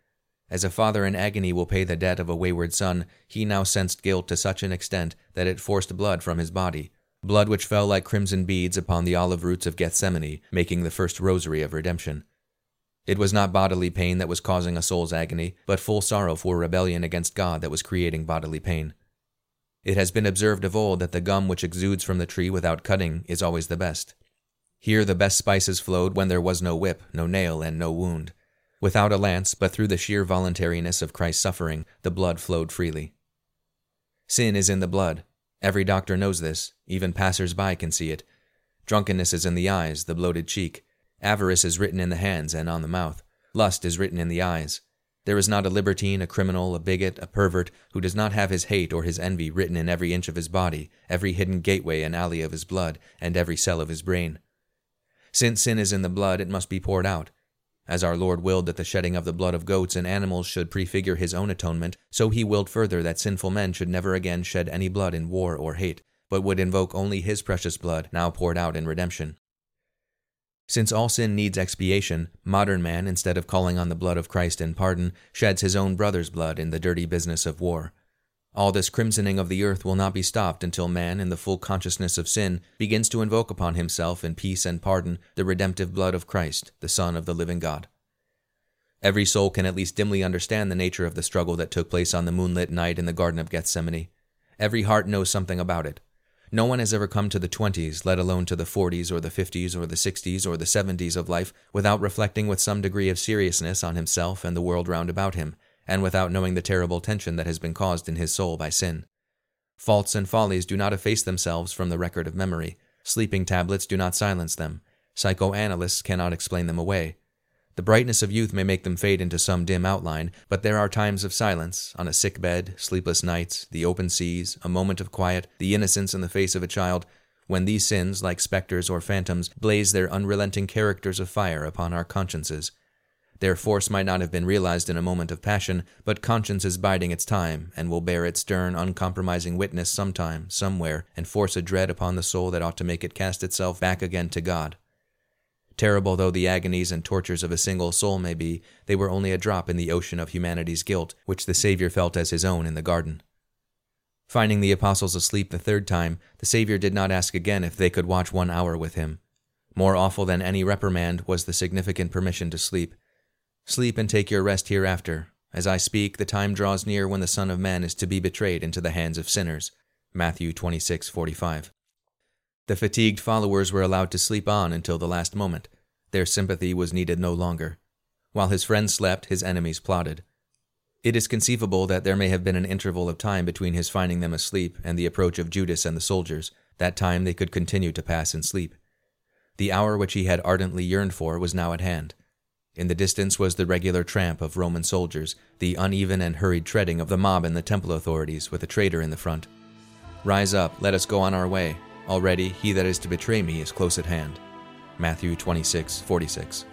As 0.50 0.64
a 0.64 0.70
father 0.70 1.06
in 1.06 1.16
agony 1.16 1.52
will 1.52 1.66
pay 1.66 1.84
the 1.84 1.96
debt 1.96 2.20
of 2.20 2.30
a 2.30 2.36
wayward 2.36 2.74
son, 2.74 3.06
he 3.28 3.46
now 3.46 3.64
sensed 3.64 4.02
guilt 4.02 4.28
to 4.30 4.38
such 4.38 4.64
an 4.64 4.72
extent 4.72 5.16
that 5.34 5.48
it 5.48 5.60
forced 5.60 5.96
blood 5.98 6.24
from 6.24 6.38
his 6.38 6.52
body, 6.52 6.92
blood 7.22 7.50
which 7.50 7.66
fell 7.66 7.86
like 7.86 8.06
crimson 8.06 8.46
beads 8.46 8.78
upon 8.78 9.04
the 9.04 9.16
olive 9.16 9.44
roots 9.44 9.66
of 9.66 9.76
Gethsemane, 9.76 10.40
making 10.52 10.84
the 10.84 10.92
first 10.92 11.20
rosary 11.20 11.62
of 11.62 11.74
redemption. 11.74 12.24
It 13.08 13.18
was 13.18 13.32
not 13.32 13.54
bodily 13.54 13.90
pain 13.90 14.18
that 14.18 14.28
was 14.28 14.42
causing 14.42 14.76
a 14.76 14.82
soul's 14.82 15.14
agony, 15.14 15.56
but 15.66 15.80
full 15.80 16.02
sorrow 16.02 16.36
for 16.36 16.58
rebellion 16.58 17.06
against 17.06 17.36
God 17.36 17.62
that 17.62 17.72
was 17.72 17.82
creating 17.82 18.26
bodily 18.26 18.60
pain. 18.60 18.94
It 19.86 19.96
has 19.96 20.12
been 20.12 20.26
observed 20.26 20.66
of 20.66 20.76
old 20.76 21.00
that 21.00 21.14
the 21.14 21.22
gum 21.22 21.48
which 21.48 21.64
exudes 21.64 22.04
from 22.04 22.18
the 22.18 22.26
tree 22.26 22.50
without 22.50 22.84
cutting 22.84 23.24
is 23.30 23.42
always 23.42 23.68
the 23.68 23.78
best. 23.78 24.14
Here 24.78 25.06
the 25.06 25.16
best 25.16 25.38
spices 25.38 25.80
flowed 25.80 26.18
when 26.18 26.28
there 26.28 26.42
was 26.42 26.62
no 26.62 26.76
whip, 26.76 27.02
no 27.14 27.26
nail, 27.26 27.62
and 27.62 27.80
no 27.80 27.94
wound. 27.94 28.34
Without 28.82 29.14
a 29.14 29.18
lance, 29.18 29.56
but 29.56 29.72
through 29.72 29.88
the 29.88 29.98
sheer 29.98 30.26
voluntariness 30.26 31.02
of 31.02 31.14
Christ's 31.14 31.42
suffering, 31.42 31.86
the 32.04 32.12
blood 32.12 32.42
flowed 32.42 32.74
freely. 32.74 33.14
Sin 34.28 34.58
is 34.58 34.70
in 34.70 34.82
the 34.82 34.88
blood. 34.88 35.24
Every 35.62 35.86
doctor 35.86 36.18
knows 36.18 36.42
this, 36.42 36.74
even 36.86 37.14
passers 37.14 37.54
by 37.54 37.74
can 37.74 37.92
see 37.92 38.12
it. 38.12 38.24
Drunkenness 38.86 39.32
is 39.32 39.46
in 39.46 39.56
the 39.56 39.70
eyes, 39.70 40.04
the 40.04 40.14
bloated 40.14 40.48
cheek. 40.48 40.86
Avarice 41.22 41.66
is 41.66 41.80
written 41.80 42.00
in 42.00 42.10
the 42.10 42.16
hands 42.16 42.54
and 42.54 42.70
on 42.70 42.82
the 42.82 42.88
mouth. 42.88 43.24
Lust 43.54 43.84
is 43.86 43.98
written 43.98 44.20
in 44.20 44.28
the 44.28 44.42
eyes. 44.42 44.82
There 45.26 45.38
is 45.38 45.50
not 45.50 45.66
a 45.66 45.70
libertine, 45.70 46.22
a 46.22 46.28
criminal, 46.28 46.74
a 46.74 46.80
bigot, 46.80 47.20
a 47.22 47.28
pervert, 47.28 47.70
who 47.92 48.00
does 48.00 48.16
not 48.16 48.32
have 48.32 48.50
his 48.50 48.66
hate 48.66 48.94
or 48.94 49.04
his 49.04 49.20
envy 49.20 49.52
written 49.52 49.76
in 49.76 49.90
every 49.90 50.14
inch 50.14 50.30
of 50.30 50.36
his 50.36 50.48
body, 50.48 50.90
every 51.10 51.34
hidden 51.34 51.60
gateway 51.60 52.04
and 52.04 52.16
alley 52.16 52.42
of 52.42 52.54
his 52.54 52.64
blood, 52.64 52.98
and 53.20 53.36
every 53.36 53.58
cell 53.58 53.82
of 53.82 53.90
his 53.90 54.02
brain. 54.02 54.40
Since 55.34 55.64
sin 55.64 55.80
is 55.80 55.92
in 55.92 56.02
the 56.02 56.08
blood, 56.08 56.40
it 56.40 56.48
must 56.48 56.70
be 56.70 56.80
poured 56.80 57.06
out. 57.06 57.32
As 57.88 58.04
our 58.04 58.16
Lord 58.16 58.42
willed 58.42 58.68
that 58.68 58.78
the 58.78 58.84
shedding 58.84 59.16
of 59.16 59.26
the 59.26 59.34
blood 59.34 59.54
of 59.54 59.66
goats 59.66 59.96
and 59.96 60.08
animals 60.08 60.48
should 60.48 60.72
prefigure 60.72 61.16
his 61.16 61.34
own 61.34 61.50
atonement, 61.50 61.98
so 62.10 62.30
he 62.30 62.44
willed 62.44 62.70
further 62.70 63.04
that 63.04 63.20
sinful 63.20 63.50
men 63.50 63.74
should 63.74 63.90
never 63.90 64.14
again 64.14 64.44
shed 64.44 64.70
any 64.70 64.88
blood 64.88 65.14
in 65.14 65.30
war 65.30 65.58
or 65.58 65.74
hate, 65.74 66.02
but 66.30 66.42
would 66.42 66.60
invoke 66.60 66.96
only 66.96 67.22
his 67.22 67.42
precious 67.42 67.78
blood, 67.78 68.08
now 68.14 68.30
poured 68.30 68.58
out 68.58 68.78
in 68.78 68.88
redemption. 68.88 69.38
Since 70.68 70.92
all 70.92 71.08
sin 71.08 71.34
needs 71.34 71.58
expiation, 71.58 72.30
modern 72.44 72.82
man, 72.82 73.08
instead 73.08 73.38
of 73.38 73.48
calling 73.48 73.80
on 73.80 73.88
the 73.88 73.96
blood 73.96 74.18
of 74.18 74.28
Christ 74.28 74.60
in 74.60 74.74
pardon, 74.74 75.14
sheds 75.32 75.62
his 75.62 75.76
own 75.78 75.96
brother's 75.96 76.30
blood 76.30 76.60
in 76.60 76.72
the 76.72 76.80
dirty 76.80 77.06
business 77.06 77.46
of 77.46 77.62
war. 77.62 77.94
All 78.54 78.72
this 78.72 78.90
crimsoning 78.90 79.40
of 79.40 79.50
the 79.50 79.64
earth 79.64 79.86
will 79.86 79.96
not 79.96 80.14
be 80.14 80.24
stopped 80.24 80.64
until 80.64 80.88
man, 80.88 81.20
in 81.20 81.30
the 81.30 81.38
full 81.38 81.58
consciousness 81.58 82.18
of 82.18 82.28
sin, 82.28 82.60
begins 82.78 83.08
to 83.10 83.22
invoke 83.22 83.50
upon 83.50 83.76
himself 83.76 84.24
in 84.24 84.36
peace 84.36 84.66
and 84.66 84.82
pardon 84.82 85.20
the 85.36 85.46
redemptive 85.46 85.94
blood 85.94 86.16
of 86.16 86.28
Christ, 86.28 86.72
the 86.80 86.90
Son 86.90 87.16
of 87.16 87.26
the 87.26 87.36
living 87.36 87.60
God. 87.60 87.88
Every 89.02 89.26
soul 89.26 89.52
can 89.52 89.66
at 89.66 89.76
least 89.76 89.96
dimly 89.96 90.24
understand 90.24 90.70
the 90.70 90.76
nature 90.76 91.06
of 91.06 91.14
the 91.16 91.24
struggle 91.24 91.56
that 91.58 91.72
took 91.72 91.90
place 91.90 92.14
on 92.14 92.26
the 92.26 92.32
moonlit 92.32 92.72
night 92.72 92.98
in 92.98 93.06
the 93.06 93.14
Garden 93.14 93.40
of 93.40 93.50
Gethsemane. 93.50 94.08
Every 94.60 94.82
heart 94.82 95.08
knows 95.08 95.30
something 95.30 95.60
about 95.60 95.86
it. 95.86 96.02
No 96.52 96.66
one 96.66 96.80
has 96.80 96.94
ever 96.94 97.08
come 97.08 97.28
to 97.30 97.40
the 97.40 97.50
20s, 97.50 98.06
let 98.06 98.20
alone 98.20 98.46
to 98.46 98.56
the 98.56 98.64
40s 98.64 99.12
or 99.12 99.20
the 99.20 99.30
50s 99.30 99.76
or 99.76 99.86
the 99.86 99.96
60s 99.96 100.48
or 100.48 100.56
the 100.56 100.66
70s 100.66 101.18
of 101.18 101.28
life, 101.28 101.54
without 101.74 102.00
reflecting 102.00 102.48
with 102.48 102.62
some 102.62 102.82
degree 102.82 103.10
of 103.10 103.20
seriousness 103.20 103.84
on 103.84 103.96
himself 103.96 104.46
and 104.46 104.56
the 104.56 104.62
world 104.62 104.88
round 104.88 105.10
about 105.10 105.36
him, 105.36 105.56
and 105.86 106.02
without 106.02 106.32
knowing 106.32 106.54
the 106.54 106.62
terrible 106.62 107.02
tension 107.02 107.36
that 107.36 107.48
has 107.48 107.60
been 107.60 107.74
caused 107.74 108.08
in 108.08 108.16
his 108.16 108.34
soul 108.34 108.56
by 108.56 108.70
sin. 108.70 109.06
Faults 109.76 110.16
and 110.16 110.28
follies 110.28 110.66
do 110.66 110.78
not 110.78 110.94
efface 110.94 111.22
themselves 111.22 111.74
from 111.74 111.90
the 111.90 111.98
record 111.98 112.28
of 112.28 112.36
memory. 112.36 112.78
Sleeping 113.04 113.46
tablets 113.46 113.86
do 113.86 113.98
not 113.98 114.16
silence 114.16 114.56
them. 114.56 114.82
Psychoanalysts 115.16 116.02
cannot 116.02 116.34
explain 116.34 116.68
them 116.68 116.80
away. 116.80 117.18
The 117.78 117.84
brightness 117.84 118.24
of 118.24 118.32
youth 118.32 118.54
may 118.54 118.64
make 118.64 118.84
them 118.84 118.98
fade 118.98 119.22
into 119.22 119.38
some 119.38 119.64
dim 119.64 119.86
outline, 119.86 120.32
but 120.50 120.64
there 120.64 120.80
are 120.80 120.90
times 120.90 121.24
of 121.24 121.32
silence, 121.32 121.94
on 121.96 122.08
a 122.08 122.14
sick 122.14 122.42
bed, 122.42 122.74
sleepless 122.76 123.22
nights, 123.22 123.68
the 123.70 123.86
open 123.86 124.10
seas, 124.10 124.58
a 124.64 124.68
moment 124.68 125.00
of 125.00 125.12
quiet, 125.12 125.46
the 125.60 125.76
innocence 125.76 126.16
in 126.16 126.22
the 126.22 126.28
face 126.28 126.56
of 126.56 126.64
a 126.64 126.68
child, 126.68 127.06
when 127.46 127.66
these 127.66 127.86
sins, 127.86 128.24
like 128.24 128.40
spectres 128.40 128.90
or 128.90 129.00
phantoms, 129.00 129.50
blaze 129.50 129.92
their 129.92 130.12
unrelenting 130.12 130.66
characters 130.66 131.20
of 131.20 131.30
fire 131.30 131.66
upon 131.66 131.94
our 131.94 132.04
consciences. 132.04 132.72
Their 133.42 133.56
force 133.56 133.92
might 133.92 134.08
not 134.08 134.22
have 134.22 134.32
been 134.32 134.48
realized 134.48 134.90
in 134.90 134.98
a 134.98 135.02
moment 135.04 135.30
of 135.30 135.44
passion, 135.44 135.84
but 136.04 136.24
conscience 136.24 136.66
is 136.66 136.80
biding 136.80 137.12
its 137.12 137.26
time, 137.26 137.72
and 137.78 137.92
will 137.92 138.02
bear 138.02 138.26
its 138.26 138.40
stern, 138.40 138.74
uncompromising 138.74 139.56
witness 139.56 139.92
sometime, 139.92 140.50
somewhere, 140.50 141.06
and 141.16 141.28
force 141.28 141.56
a 141.56 141.62
dread 141.62 141.92
upon 141.92 142.16
the 142.16 142.24
soul 142.24 142.50
that 142.50 142.64
ought 142.64 142.78
to 142.78 142.84
make 142.84 143.04
it 143.04 143.14
cast 143.14 143.44
itself 143.44 143.80
back 143.80 144.02
again 144.02 144.30
to 144.30 144.42
God. 144.42 144.78
Terrible 145.78 146.16
though 146.16 146.32
the 146.32 146.48
agonies 146.48 146.92
and 146.92 147.06
tortures 147.06 147.44
of 147.44 147.52
a 147.52 147.58
single 147.58 147.92
soul 147.92 148.18
may 148.18 148.34
be, 148.34 148.64
they 148.88 148.96
were 148.96 149.12
only 149.12 149.32
a 149.32 149.38
drop 149.38 149.70
in 149.70 149.78
the 149.78 149.92
ocean 149.92 150.20
of 150.20 150.30
humanity's 150.30 150.82
guilt, 150.82 151.14
which 151.26 151.46
the 151.46 151.54
Savior 151.54 151.92
felt 151.92 152.18
as 152.18 152.32
his 152.32 152.44
own 152.44 152.66
in 152.66 152.74
the 152.74 152.82
garden. 152.82 153.22
Finding 154.28 154.60
the 154.60 154.72
apostles 154.72 155.16
asleep 155.16 155.52
the 155.52 155.60
third 155.60 155.88
time, 155.88 156.20
the 156.40 156.48
Savior 156.48 156.80
did 156.80 156.94
not 156.94 157.12
ask 157.12 157.36
again 157.36 157.64
if 157.64 157.78
they 157.78 157.92
could 157.92 158.08
watch 158.08 158.34
one 158.34 158.50
hour 158.50 158.76
with 158.76 158.96
him. 158.96 159.20
More 159.76 159.96
awful 159.96 160.26
than 160.26 160.42
any 160.42 160.64
reprimand 160.64 161.24
was 161.28 161.46
the 161.46 161.54
significant 161.54 162.12
permission 162.12 162.50
to 162.50 162.58
sleep. 162.58 162.96
Sleep 163.66 163.98
and 163.98 164.10
take 164.10 164.32
your 164.32 164.42
rest 164.42 164.70
hereafter. 164.70 165.28
As 165.54 165.68
I 165.68 165.78
speak, 165.78 166.18
the 166.18 166.26
time 166.26 166.56
draws 166.56 166.88
near 166.88 167.08
when 167.08 167.20
the 167.20 167.28
Son 167.28 167.52
of 167.52 167.60
Man 167.60 167.84
is 167.84 167.94
to 167.96 168.08
be 168.08 168.20
betrayed 168.20 168.64
into 168.64 168.82
the 168.82 168.92
hands 168.92 169.18
of 169.18 169.30
sinners. 169.30 169.72
Matthew 170.14 170.52
26:45. 170.52 171.72
The 172.68 172.76
fatigued 172.76 173.22
followers 173.22 173.72
were 173.72 173.82
allowed 173.82 174.12
to 174.12 174.18
sleep 174.18 174.48
on 174.48 174.74
until 174.74 174.98
the 174.98 175.08
last 175.08 175.36
moment. 175.36 175.70
Their 176.12 176.26
sympathy 176.26 176.74
was 176.74 176.94
needed 176.94 177.18
no 177.18 177.34
longer. 177.34 177.78
While 178.34 178.50
his 178.50 178.66
friends 178.66 178.94
slept, 178.94 179.28
his 179.28 179.42
enemies 179.42 179.80
plotted. 179.80 180.24
It 181.02 181.16
is 181.16 181.30
conceivable 181.30 181.88
that 181.88 182.04
there 182.04 182.18
may 182.18 182.28
have 182.28 182.44
been 182.44 182.58
an 182.58 182.66
interval 182.66 183.08
of 183.08 183.18
time 183.18 183.46
between 183.46 183.74
his 183.74 183.88
finding 183.88 184.20
them 184.20 184.34
asleep 184.34 184.78
and 184.84 185.00
the 185.00 185.06
approach 185.06 185.40
of 185.40 185.50
Judas 185.50 185.86
and 185.86 185.96
the 185.96 186.02
soldiers. 186.02 186.52
That 186.78 186.98
time 186.98 187.24
they 187.24 187.34
could 187.34 187.52
continue 187.54 187.94
to 187.94 188.04
pass 188.04 188.34
in 188.34 188.44
sleep. 188.44 188.76
The 189.56 189.72
hour 189.72 189.98
which 189.98 190.14
he 190.14 190.26
had 190.26 190.42
ardently 190.44 190.84
yearned 190.84 191.14
for 191.14 191.40
was 191.40 191.56
now 191.56 191.72
at 191.72 191.82
hand. 191.82 192.16
In 192.76 192.90
the 192.90 192.96
distance 192.96 193.40
was 193.40 193.56
the 193.56 193.66
regular 193.66 194.04
tramp 194.04 194.42
of 194.42 194.58
Roman 194.58 194.84
soldiers, 194.84 195.36
the 195.60 195.76
uneven 195.76 196.22
and 196.22 196.36
hurried 196.36 196.66
treading 196.66 197.00
of 197.00 197.08
the 197.08 197.18
mob 197.18 197.46
and 197.46 197.56
the 197.56 197.62
temple 197.62 197.94
authorities, 197.94 198.52
with 198.52 198.62
a 198.62 198.68
traitor 198.68 199.02
in 199.02 199.10
the 199.10 199.18
front. 199.18 199.48
Rise 200.26 200.54
up, 200.54 200.82
let 200.82 200.94
us 200.94 201.06
go 201.06 201.22
on 201.22 201.34
our 201.34 201.48
way, 201.48 201.78
Already 202.08 202.50
he 202.50 202.72
that 202.72 202.86
is 202.86 203.00
to 203.00 203.08
betray 203.08 203.42
me 203.42 203.62
is 203.62 203.72
close 203.72 204.00
at 204.00 204.06
hand. 204.06 204.40
Matthew 204.98 205.36
26, 205.36 206.00
46. 206.00 206.66